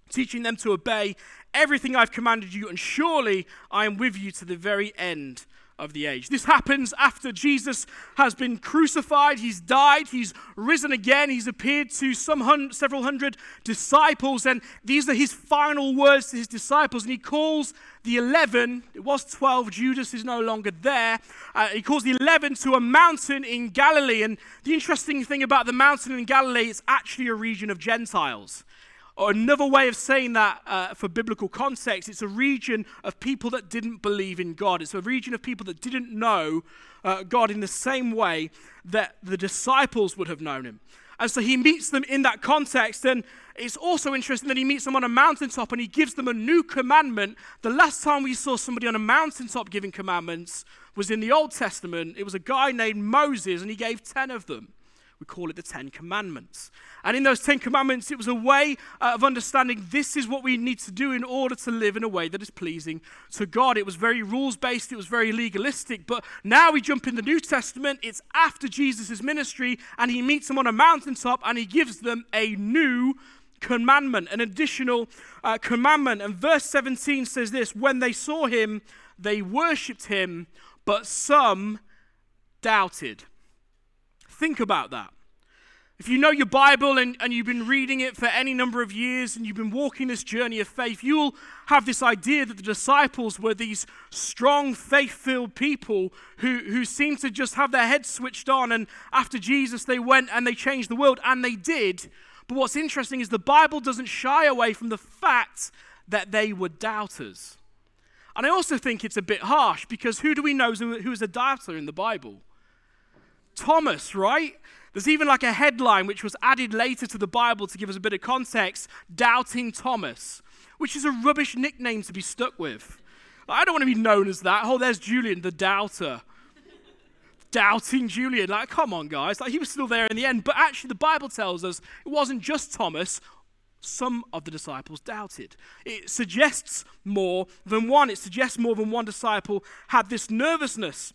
teaching 0.08 0.42
them 0.42 0.56
to 0.56 0.72
obey 0.72 1.16
everything 1.54 1.96
I've 1.96 2.12
commanded 2.12 2.54
you, 2.54 2.68
and 2.68 2.78
surely 2.78 3.46
I 3.70 3.86
am 3.86 3.96
with 3.96 4.16
you 4.16 4.30
to 4.32 4.44
the 4.44 4.56
very 4.56 4.92
end 4.96 5.46
of 5.78 5.92
the 5.92 6.06
age. 6.06 6.28
This 6.28 6.44
happens 6.44 6.92
after 6.98 7.30
Jesus 7.30 7.86
has 8.16 8.34
been 8.34 8.58
crucified, 8.58 9.38
he's 9.38 9.60
died, 9.60 10.08
he's 10.08 10.34
risen 10.56 10.92
again, 10.92 11.30
he's 11.30 11.46
appeared 11.46 11.90
to 11.90 12.14
some 12.14 12.40
hun- 12.40 12.72
several 12.72 13.04
hundred 13.04 13.36
disciples, 13.62 14.44
and 14.44 14.60
these 14.84 15.08
are 15.08 15.14
his 15.14 15.32
final 15.32 15.94
words 15.94 16.30
to 16.30 16.36
his 16.36 16.48
disciples. 16.48 17.04
And 17.04 17.12
he 17.12 17.18
calls 17.18 17.74
the 18.02 18.16
11, 18.16 18.84
it 18.94 19.04
was 19.04 19.24
12, 19.24 19.70
Judas 19.70 20.14
is 20.14 20.24
no 20.24 20.40
longer 20.40 20.70
there. 20.70 21.20
Uh, 21.54 21.68
he 21.68 21.82
calls 21.82 22.02
the 22.02 22.16
11 22.20 22.54
to 22.56 22.74
a 22.74 22.80
mountain 22.80 23.44
in 23.44 23.68
Galilee. 23.68 24.22
And 24.22 24.38
the 24.64 24.74
interesting 24.74 25.24
thing 25.24 25.42
about 25.42 25.66
the 25.66 25.72
mountain 25.72 26.18
in 26.18 26.24
Galilee, 26.24 26.70
it's 26.70 26.82
actually 26.88 27.28
a 27.28 27.34
region 27.34 27.70
of 27.70 27.78
Gentiles. 27.78 28.64
Another 29.18 29.66
way 29.66 29.88
of 29.88 29.96
saying 29.96 30.34
that 30.34 30.62
uh, 30.64 30.94
for 30.94 31.08
biblical 31.08 31.48
context, 31.48 32.08
it's 32.08 32.22
a 32.22 32.28
region 32.28 32.86
of 33.02 33.18
people 33.18 33.50
that 33.50 33.68
didn't 33.68 34.00
believe 34.00 34.38
in 34.38 34.54
God. 34.54 34.80
It's 34.80 34.94
a 34.94 35.00
region 35.00 35.34
of 35.34 35.42
people 35.42 35.64
that 35.66 35.80
didn't 35.80 36.12
know 36.12 36.62
uh, 37.02 37.24
God 37.24 37.50
in 37.50 37.58
the 37.58 37.66
same 37.66 38.12
way 38.12 38.50
that 38.84 39.16
the 39.22 39.36
disciples 39.36 40.16
would 40.16 40.28
have 40.28 40.40
known 40.40 40.64
him. 40.64 40.80
And 41.18 41.28
so 41.28 41.40
he 41.40 41.56
meets 41.56 41.90
them 41.90 42.04
in 42.04 42.22
that 42.22 42.42
context. 42.42 43.04
And 43.04 43.24
it's 43.56 43.76
also 43.76 44.14
interesting 44.14 44.46
that 44.48 44.56
he 44.56 44.64
meets 44.64 44.84
them 44.84 44.94
on 44.94 45.02
a 45.02 45.08
mountaintop 45.08 45.72
and 45.72 45.80
he 45.80 45.88
gives 45.88 46.14
them 46.14 46.28
a 46.28 46.32
new 46.32 46.62
commandment. 46.62 47.36
The 47.62 47.70
last 47.70 48.04
time 48.04 48.22
we 48.22 48.34
saw 48.34 48.56
somebody 48.56 48.86
on 48.86 48.94
a 48.94 49.00
mountaintop 49.00 49.70
giving 49.70 49.90
commandments 49.90 50.64
was 50.94 51.10
in 51.10 51.18
the 51.18 51.32
Old 51.32 51.50
Testament. 51.50 52.16
It 52.16 52.22
was 52.22 52.34
a 52.34 52.38
guy 52.38 52.70
named 52.70 53.02
Moses, 53.02 53.62
and 53.62 53.70
he 53.70 53.76
gave 53.76 54.02
10 54.02 54.30
of 54.30 54.46
them. 54.46 54.68
We 55.20 55.26
call 55.26 55.50
it 55.50 55.56
the 55.56 55.62
Ten 55.62 55.90
Commandments. 55.90 56.70
And 57.02 57.16
in 57.16 57.24
those 57.24 57.40
Ten 57.40 57.58
Commandments, 57.58 58.12
it 58.12 58.16
was 58.16 58.28
a 58.28 58.34
way 58.34 58.76
uh, 59.00 59.12
of 59.14 59.24
understanding 59.24 59.84
this 59.90 60.16
is 60.16 60.28
what 60.28 60.44
we 60.44 60.56
need 60.56 60.78
to 60.80 60.92
do 60.92 61.10
in 61.10 61.24
order 61.24 61.56
to 61.56 61.72
live 61.72 61.96
in 61.96 62.04
a 62.04 62.08
way 62.08 62.28
that 62.28 62.40
is 62.40 62.50
pleasing 62.50 63.00
to 63.32 63.44
God. 63.44 63.76
It 63.76 63.84
was 63.84 63.96
very 63.96 64.22
rules 64.22 64.56
based, 64.56 64.92
it 64.92 64.96
was 64.96 65.06
very 65.06 65.32
legalistic. 65.32 66.06
But 66.06 66.24
now 66.44 66.70
we 66.70 66.80
jump 66.80 67.08
in 67.08 67.16
the 67.16 67.22
New 67.22 67.40
Testament, 67.40 67.98
it's 68.02 68.22
after 68.32 68.68
Jesus' 68.68 69.20
ministry, 69.20 69.80
and 69.98 70.10
he 70.10 70.22
meets 70.22 70.46
them 70.46 70.58
on 70.58 70.68
a 70.68 70.72
mountaintop 70.72 71.40
and 71.44 71.58
he 71.58 71.66
gives 71.66 71.98
them 71.98 72.24
a 72.32 72.54
new 72.54 73.14
commandment, 73.60 74.28
an 74.30 74.40
additional 74.40 75.08
uh, 75.42 75.58
commandment. 75.58 76.22
And 76.22 76.32
verse 76.32 76.64
17 76.64 77.26
says 77.26 77.50
this 77.50 77.74
When 77.74 77.98
they 77.98 78.12
saw 78.12 78.46
him, 78.46 78.82
they 79.18 79.42
worshipped 79.42 80.06
him, 80.06 80.46
but 80.84 81.06
some 81.06 81.80
doubted. 82.62 83.24
Think 84.38 84.60
about 84.60 84.90
that. 84.92 85.12
If 85.98 86.08
you 86.08 86.16
know 86.16 86.30
your 86.30 86.46
Bible 86.46 86.96
and, 86.96 87.16
and 87.18 87.32
you've 87.32 87.46
been 87.46 87.66
reading 87.66 87.98
it 87.98 88.16
for 88.16 88.26
any 88.26 88.54
number 88.54 88.82
of 88.82 88.92
years 88.92 89.34
and 89.34 89.44
you've 89.44 89.56
been 89.56 89.72
walking 89.72 90.06
this 90.06 90.22
journey 90.22 90.60
of 90.60 90.68
faith, 90.68 91.02
you'll 91.02 91.34
have 91.66 91.86
this 91.86 92.04
idea 92.04 92.46
that 92.46 92.56
the 92.56 92.62
disciples 92.62 93.40
were 93.40 93.52
these 93.52 93.84
strong, 94.10 94.74
faith 94.74 95.10
filled 95.10 95.56
people 95.56 96.12
who, 96.36 96.58
who 96.58 96.84
seemed 96.84 97.18
to 97.18 97.32
just 97.32 97.56
have 97.56 97.72
their 97.72 97.88
heads 97.88 98.08
switched 98.08 98.48
on. 98.48 98.70
And 98.70 98.86
after 99.12 99.40
Jesus, 99.40 99.84
they 99.84 99.98
went 99.98 100.28
and 100.32 100.46
they 100.46 100.54
changed 100.54 100.88
the 100.88 100.94
world, 100.94 101.18
and 101.24 101.44
they 101.44 101.56
did. 101.56 102.08
But 102.46 102.58
what's 102.58 102.76
interesting 102.76 103.20
is 103.20 103.30
the 103.30 103.40
Bible 103.40 103.80
doesn't 103.80 104.06
shy 104.06 104.46
away 104.46 104.72
from 104.72 104.90
the 104.90 104.98
fact 104.98 105.72
that 106.06 106.30
they 106.30 106.52
were 106.52 106.68
doubters. 106.68 107.56
And 108.36 108.46
I 108.46 108.50
also 108.50 108.78
think 108.78 109.04
it's 109.04 109.16
a 109.16 109.22
bit 109.22 109.40
harsh 109.40 109.84
because 109.86 110.20
who 110.20 110.32
do 110.32 110.44
we 110.44 110.54
know 110.54 110.72
who 110.74 111.10
is 111.10 111.22
a 111.22 111.26
doubter 111.26 111.76
in 111.76 111.86
the 111.86 111.92
Bible? 111.92 112.36
Thomas, 113.58 114.14
right? 114.14 114.54
There's 114.92 115.08
even 115.08 115.28
like 115.28 115.42
a 115.42 115.52
headline 115.52 116.06
which 116.06 116.24
was 116.24 116.34
added 116.42 116.72
later 116.72 117.06
to 117.06 117.18
the 117.18 117.26
Bible 117.26 117.66
to 117.66 117.78
give 117.78 117.88
us 117.88 117.96
a 117.96 118.00
bit 118.00 118.12
of 118.12 118.20
context 118.20 118.88
Doubting 119.14 119.70
Thomas, 119.72 120.42
which 120.78 120.96
is 120.96 121.04
a 121.04 121.10
rubbish 121.10 121.56
nickname 121.56 122.02
to 122.02 122.12
be 122.12 122.20
stuck 122.20 122.58
with. 122.58 123.00
I 123.48 123.64
don't 123.64 123.74
want 123.74 123.82
to 123.82 123.86
be 123.86 123.94
known 123.94 124.28
as 124.28 124.40
that. 124.42 124.62
Oh, 124.64 124.78
there's 124.78 124.98
Julian, 124.98 125.40
the 125.40 125.50
doubter. 125.50 126.22
Doubting 127.50 128.08
Julian. 128.08 128.50
Like, 128.50 128.68
come 128.68 128.92
on, 128.92 129.08
guys. 129.08 129.40
Like, 129.40 129.52
he 129.52 129.58
was 129.58 129.70
still 129.70 129.86
there 129.86 130.06
in 130.06 130.16
the 130.16 130.26
end. 130.26 130.44
But 130.44 130.56
actually, 130.58 130.88
the 130.88 130.94
Bible 130.94 131.30
tells 131.30 131.64
us 131.64 131.80
it 132.04 132.10
wasn't 132.10 132.42
just 132.42 132.74
Thomas. 132.74 133.20
Some 133.80 134.24
of 134.32 134.44
the 134.44 134.50
disciples 134.50 135.00
doubted. 135.00 135.56
It 135.86 136.10
suggests 136.10 136.84
more 137.04 137.46
than 137.64 137.88
one. 137.88 138.10
It 138.10 138.18
suggests 138.18 138.58
more 138.58 138.74
than 138.74 138.90
one 138.90 139.06
disciple 139.06 139.64
had 139.88 140.10
this 140.10 140.28
nervousness. 140.28 141.14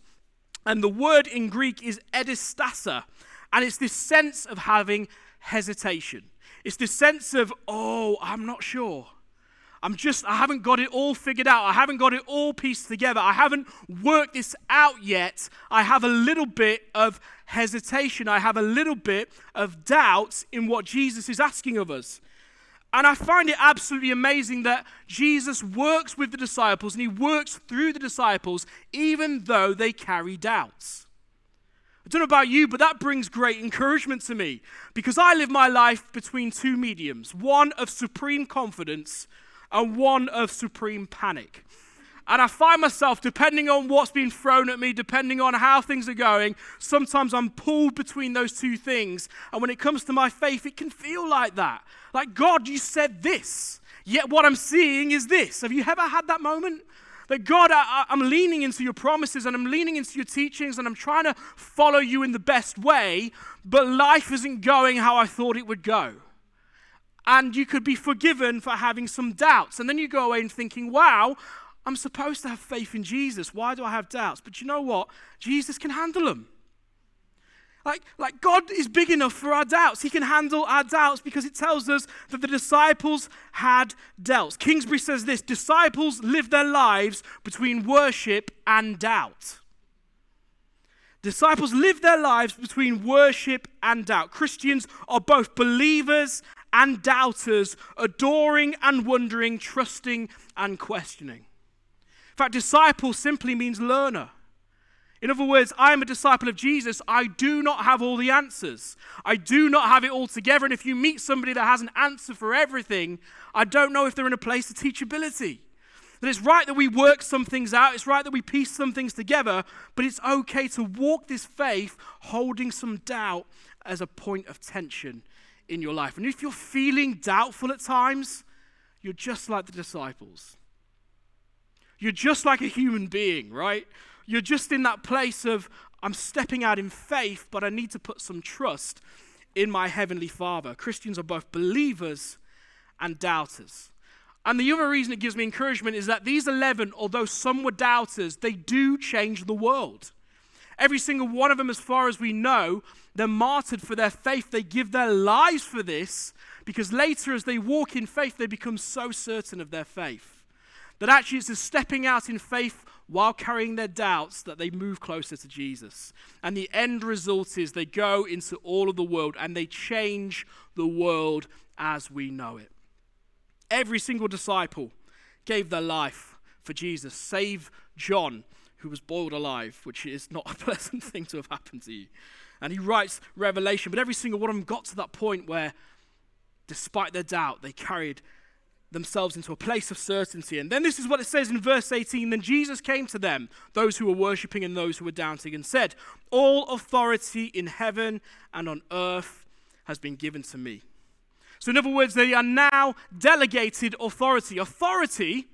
And 0.66 0.82
the 0.82 0.88
word 0.88 1.26
in 1.26 1.48
Greek 1.48 1.82
is 1.82 2.00
edistasa, 2.12 3.04
and 3.52 3.64
it's 3.64 3.76
this 3.76 3.92
sense 3.92 4.46
of 4.46 4.58
having 4.58 5.08
hesitation. 5.38 6.24
It's 6.64 6.76
this 6.76 6.92
sense 6.92 7.34
of, 7.34 7.52
oh, 7.68 8.16
I'm 8.20 8.46
not 8.46 8.62
sure. 8.62 9.06
I'm 9.82 9.96
just, 9.96 10.24
I 10.24 10.36
haven't 10.36 10.62
got 10.62 10.80
it 10.80 10.88
all 10.88 11.14
figured 11.14 11.46
out. 11.46 11.64
I 11.64 11.72
haven't 11.72 11.98
got 11.98 12.14
it 12.14 12.22
all 12.26 12.54
pieced 12.54 12.88
together. 12.88 13.20
I 13.20 13.34
haven't 13.34 13.66
worked 14.02 14.32
this 14.32 14.56
out 14.70 15.02
yet. 15.02 15.50
I 15.70 15.82
have 15.82 16.04
a 16.04 16.08
little 16.08 16.46
bit 16.46 16.84
of 16.94 17.20
hesitation. 17.44 18.26
I 18.26 18.38
have 18.38 18.56
a 18.56 18.62
little 18.62 18.94
bit 18.94 19.30
of 19.54 19.84
doubt 19.84 20.46
in 20.50 20.68
what 20.68 20.86
Jesus 20.86 21.28
is 21.28 21.38
asking 21.38 21.76
of 21.76 21.90
us. 21.90 22.22
And 22.94 23.08
I 23.08 23.16
find 23.16 23.50
it 23.50 23.56
absolutely 23.58 24.12
amazing 24.12 24.62
that 24.62 24.86
Jesus 25.08 25.64
works 25.64 26.16
with 26.16 26.30
the 26.30 26.36
disciples 26.36 26.94
and 26.94 27.00
he 27.00 27.08
works 27.08 27.56
through 27.56 27.92
the 27.92 27.98
disciples 27.98 28.66
even 28.92 29.42
though 29.44 29.74
they 29.74 29.92
carry 29.92 30.36
doubts. 30.36 31.08
I 32.06 32.08
don't 32.08 32.20
know 32.20 32.24
about 32.24 32.46
you, 32.46 32.68
but 32.68 32.78
that 32.78 33.00
brings 33.00 33.28
great 33.28 33.58
encouragement 33.58 34.22
to 34.22 34.36
me 34.36 34.62
because 34.94 35.18
I 35.18 35.34
live 35.34 35.50
my 35.50 35.66
life 35.66 36.04
between 36.12 36.52
two 36.52 36.76
mediums 36.76 37.34
one 37.34 37.72
of 37.72 37.90
supreme 37.90 38.46
confidence 38.46 39.26
and 39.72 39.96
one 39.96 40.28
of 40.28 40.52
supreme 40.52 41.08
panic. 41.08 41.64
And 42.26 42.40
I 42.40 42.46
find 42.46 42.80
myself, 42.80 43.20
depending 43.20 43.68
on 43.68 43.88
what's 43.88 44.10
been 44.10 44.30
thrown 44.30 44.70
at 44.70 44.80
me, 44.80 44.94
depending 44.94 45.40
on 45.40 45.52
how 45.52 45.82
things 45.82 46.08
are 46.08 46.14
going, 46.14 46.56
sometimes 46.78 47.34
I'm 47.34 47.50
pulled 47.50 47.94
between 47.94 48.32
those 48.32 48.58
two 48.58 48.78
things. 48.78 49.28
And 49.52 49.60
when 49.60 49.70
it 49.70 49.78
comes 49.78 50.04
to 50.04 50.12
my 50.12 50.30
faith, 50.30 50.64
it 50.64 50.76
can 50.76 50.88
feel 50.88 51.28
like 51.28 51.56
that. 51.56 51.84
Like, 52.14 52.32
God, 52.32 52.66
you 52.66 52.78
said 52.78 53.22
this, 53.22 53.80
yet 54.04 54.30
what 54.30 54.46
I'm 54.46 54.56
seeing 54.56 55.10
is 55.10 55.26
this. 55.26 55.60
Have 55.60 55.72
you 55.72 55.84
ever 55.86 56.02
had 56.02 56.26
that 56.28 56.40
moment? 56.40 56.82
That 57.28 57.44
God, 57.44 57.70
I, 57.72 58.04
am 58.08 58.20
leaning 58.20 58.62
into 58.62 58.84
your 58.84 58.92
promises 58.92 59.46
and 59.46 59.56
I'm 59.56 59.66
leaning 59.66 59.96
into 59.96 60.16
your 60.16 60.26
teachings 60.26 60.78
and 60.78 60.86
I'm 60.86 60.94
trying 60.94 61.24
to 61.24 61.34
follow 61.56 61.98
you 61.98 62.22
in 62.22 62.32
the 62.32 62.38
best 62.38 62.78
way, 62.78 63.32
but 63.64 63.86
life 63.86 64.30
isn't 64.30 64.60
going 64.60 64.96
how 64.96 65.16
I 65.16 65.26
thought 65.26 65.56
it 65.56 65.66
would 65.66 65.82
go. 65.82 66.14
And 67.26 67.56
you 67.56 67.64
could 67.64 67.84
be 67.84 67.94
forgiven 67.94 68.60
for 68.60 68.70
having 68.70 69.08
some 69.08 69.32
doubts. 69.32 69.80
And 69.80 69.88
then 69.88 69.96
you 69.96 70.08
go 70.08 70.26
away 70.26 70.40
and 70.40 70.52
thinking, 70.52 70.92
wow, 70.92 71.36
I'm 71.86 71.96
supposed 71.96 72.42
to 72.42 72.48
have 72.48 72.58
faith 72.58 72.94
in 72.94 73.02
Jesus. 73.02 73.52
Why 73.52 73.74
do 73.74 73.84
I 73.84 73.90
have 73.90 74.08
doubts? 74.08 74.40
But 74.40 74.60
you 74.60 74.66
know 74.66 74.80
what? 74.80 75.08
Jesus 75.38 75.78
can 75.78 75.90
handle 75.90 76.24
them. 76.24 76.48
Like, 77.84 78.02
like 78.16 78.40
God 78.40 78.70
is 78.70 78.88
big 78.88 79.10
enough 79.10 79.34
for 79.34 79.52
our 79.52 79.66
doubts. 79.66 80.00
He 80.00 80.08
can 80.08 80.22
handle 80.22 80.64
our 80.64 80.84
doubts 80.84 81.20
because 81.20 81.44
it 81.44 81.54
tells 81.54 81.88
us 81.90 82.06
that 82.30 82.40
the 82.40 82.46
disciples 82.46 83.28
had 83.52 83.94
doubts. 84.22 84.56
Kingsbury 84.56 84.98
says 84.98 85.26
this 85.26 85.42
disciples 85.42 86.22
live 86.22 86.48
their 86.48 86.64
lives 86.64 87.22
between 87.42 87.86
worship 87.86 88.50
and 88.66 88.98
doubt. 88.98 89.58
Disciples 91.20 91.74
live 91.74 92.00
their 92.00 92.20
lives 92.20 92.54
between 92.54 93.04
worship 93.04 93.68
and 93.82 94.04
doubt. 94.04 94.30
Christians 94.30 94.86
are 95.08 95.20
both 95.20 95.54
believers 95.54 96.42
and 96.72 97.02
doubters, 97.02 97.76
adoring 97.96 98.74
and 98.82 99.06
wondering, 99.06 99.58
trusting 99.58 100.28
and 100.56 100.78
questioning. 100.78 101.46
In 102.34 102.36
fact, 102.36 102.52
disciple 102.52 103.12
simply 103.12 103.54
means 103.54 103.80
learner. 103.80 104.30
In 105.22 105.30
other 105.30 105.44
words, 105.44 105.72
I 105.78 105.92
am 105.92 106.02
a 106.02 106.04
disciple 106.04 106.48
of 106.48 106.56
Jesus. 106.56 107.00
I 107.06 107.28
do 107.28 107.62
not 107.62 107.84
have 107.84 108.02
all 108.02 108.16
the 108.16 108.30
answers. 108.30 108.96
I 109.24 109.36
do 109.36 109.68
not 109.68 109.88
have 109.88 110.02
it 110.02 110.10
all 110.10 110.26
together. 110.26 110.66
And 110.66 110.72
if 110.74 110.84
you 110.84 110.96
meet 110.96 111.20
somebody 111.20 111.52
that 111.52 111.64
has 111.64 111.80
an 111.80 111.90
answer 111.94 112.34
for 112.34 112.52
everything, 112.52 113.20
I 113.54 113.64
don't 113.64 113.92
know 113.92 114.06
if 114.06 114.16
they're 114.16 114.26
in 114.26 114.32
a 114.32 114.36
place 114.36 114.68
of 114.68 114.74
teachability. 114.74 115.60
That 116.20 116.28
it's 116.28 116.40
right 116.40 116.66
that 116.66 116.74
we 116.74 116.88
work 116.88 117.22
some 117.22 117.44
things 117.44 117.72
out, 117.72 117.94
it's 117.94 118.06
right 118.06 118.24
that 118.24 118.32
we 118.32 118.42
piece 118.42 118.72
some 118.72 118.92
things 118.92 119.12
together, 119.12 119.62
but 119.94 120.04
it's 120.04 120.18
okay 120.28 120.66
to 120.68 120.82
walk 120.82 121.28
this 121.28 121.44
faith 121.44 121.96
holding 122.22 122.72
some 122.72 122.96
doubt 123.04 123.46
as 123.86 124.00
a 124.00 124.08
point 124.08 124.48
of 124.48 124.60
tension 124.60 125.22
in 125.68 125.82
your 125.82 125.94
life. 125.94 126.16
And 126.16 126.26
if 126.26 126.42
you're 126.42 126.50
feeling 126.50 127.14
doubtful 127.14 127.70
at 127.70 127.78
times, 127.78 128.42
you're 129.02 129.12
just 129.12 129.48
like 129.48 129.66
the 129.66 129.72
disciples. 129.72 130.56
You're 131.98 132.12
just 132.12 132.44
like 132.44 132.60
a 132.60 132.66
human 132.66 133.06
being, 133.06 133.52
right? 133.52 133.86
You're 134.26 134.40
just 134.40 134.72
in 134.72 134.82
that 134.84 135.02
place 135.02 135.44
of, 135.44 135.68
I'm 136.02 136.14
stepping 136.14 136.64
out 136.64 136.78
in 136.78 136.90
faith, 136.90 137.46
but 137.50 137.64
I 137.64 137.68
need 137.68 137.90
to 137.92 137.98
put 137.98 138.20
some 138.20 138.42
trust 138.42 139.00
in 139.54 139.70
my 139.70 139.88
Heavenly 139.88 140.28
Father. 140.28 140.74
Christians 140.74 141.18
are 141.18 141.24
both 141.24 141.50
believers 141.52 142.38
and 143.00 143.18
doubters. 143.18 143.90
And 144.46 144.60
the 144.60 144.72
other 144.72 144.88
reason 144.88 145.12
it 145.12 145.20
gives 145.20 145.36
me 145.36 145.44
encouragement 145.44 145.96
is 145.96 146.06
that 146.06 146.24
these 146.24 146.46
11, 146.46 146.92
although 146.96 147.24
some 147.24 147.62
were 147.62 147.70
doubters, 147.70 148.36
they 148.36 148.52
do 148.52 148.98
change 148.98 149.44
the 149.44 149.54
world. 149.54 150.12
Every 150.78 150.98
single 150.98 151.28
one 151.28 151.50
of 151.50 151.56
them, 151.56 151.70
as 151.70 151.78
far 151.78 152.08
as 152.08 152.18
we 152.18 152.32
know, 152.32 152.82
they're 153.14 153.28
martyred 153.28 153.80
for 153.80 153.94
their 153.94 154.10
faith. 154.10 154.50
They 154.50 154.62
give 154.62 154.90
their 154.90 155.12
lives 155.12 155.62
for 155.62 155.82
this 155.82 156.34
because 156.64 156.92
later, 156.92 157.32
as 157.32 157.44
they 157.44 157.58
walk 157.58 157.94
in 157.94 158.06
faith, 158.06 158.36
they 158.36 158.46
become 158.46 158.76
so 158.76 159.12
certain 159.12 159.60
of 159.60 159.70
their 159.70 159.84
faith 159.84 160.33
that 160.98 161.08
actually 161.08 161.38
it's 161.38 161.48
a 161.48 161.56
stepping 161.56 162.06
out 162.06 162.28
in 162.28 162.38
faith 162.38 162.84
while 163.06 163.32
carrying 163.32 163.76
their 163.76 163.88
doubts 163.88 164.42
that 164.42 164.58
they 164.58 164.70
move 164.70 165.00
closer 165.00 165.36
to 165.36 165.48
Jesus. 165.48 166.12
And 166.42 166.56
the 166.56 166.70
end 166.72 167.04
result 167.04 167.58
is 167.58 167.72
they 167.72 167.84
go 167.84 168.24
into 168.24 168.56
all 168.56 168.88
of 168.88 168.96
the 168.96 169.04
world 169.04 169.36
and 169.38 169.56
they 169.56 169.66
change 169.66 170.46
the 170.74 170.86
world 170.86 171.46
as 171.76 172.10
we 172.10 172.30
know 172.30 172.56
it. 172.56 172.70
Every 173.70 173.98
single 173.98 174.28
disciple 174.28 174.90
gave 175.44 175.70
their 175.70 175.80
life 175.80 176.36
for 176.62 176.72
Jesus, 176.72 177.14
save 177.14 177.70
John, 177.96 178.44
who 178.78 178.88
was 178.88 179.00
boiled 179.00 179.32
alive, 179.32 179.80
which 179.84 180.06
is 180.06 180.30
not 180.30 180.44
a 180.50 180.54
pleasant 180.54 181.02
thing 181.02 181.26
to 181.26 181.36
have 181.36 181.48
happened 181.50 181.82
to 181.82 181.92
you. 181.92 182.06
And 182.60 182.72
he 182.72 182.78
writes 182.78 183.20
Revelation, 183.36 183.90
but 183.90 183.98
every 183.98 184.14
single 184.14 184.40
one 184.40 184.50
of 184.50 184.56
them 184.56 184.64
got 184.64 184.86
to 184.86 184.96
that 184.96 185.12
point 185.12 185.46
where, 185.46 185.74
despite 186.66 187.12
their 187.12 187.22
doubt, 187.22 187.62
they 187.62 187.72
carried 187.72 188.22
themselves 188.94 189.36
into 189.36 189.52
a 189.52 189.56
place 189.56 189.90
of 189.90 189.98
certainty. 189.98 190.58
And 190.58 190.70
then 190.70 190.82
this 190.82 190.98
is 190.98 191.06
what 191.06 191.20
it 191.20 191.26
says 191.26 191.50
in 191.50 191.60
verse 191.60 191.92
18 191.92 192.30
Then 192.30 192.40
Jesus 192.40 192.80
came 192.80 193.06
to 193.08 193.18
them, 193.18 193.50
those 193.74 193.98
who 193.98 194.06
were 194.06 194.14
worshipping 194.14 194.64
and 194.64 194.74
those 194.74 194.96
who 194.96 195.04
were 195.04 195.10
doubting, 195.10 195.54
and 195.54 195.66
said, 195.66 195.94
All 196.30 196.64
authority 196.64 197.46
in 197.46 197.66
heaven 197.66 198.22
and 198.54 198.68
on 198.68 198.80
earth 198.90 199.44
has 199.84 199.98
been 199.98 200.16
given 200.16 200.42
to 200.44 200.56
me. 200.56 200.80
So, 201.58 201.70
in 201.70 201.76
other 201.76 201.90
words, 201.90 202.14
they 202.14 202.32
are 202.32 202.42
now 202.42 202.94
delegated 203.16 203.94
authority. 204.00 204.58
Authority 204.58 205.46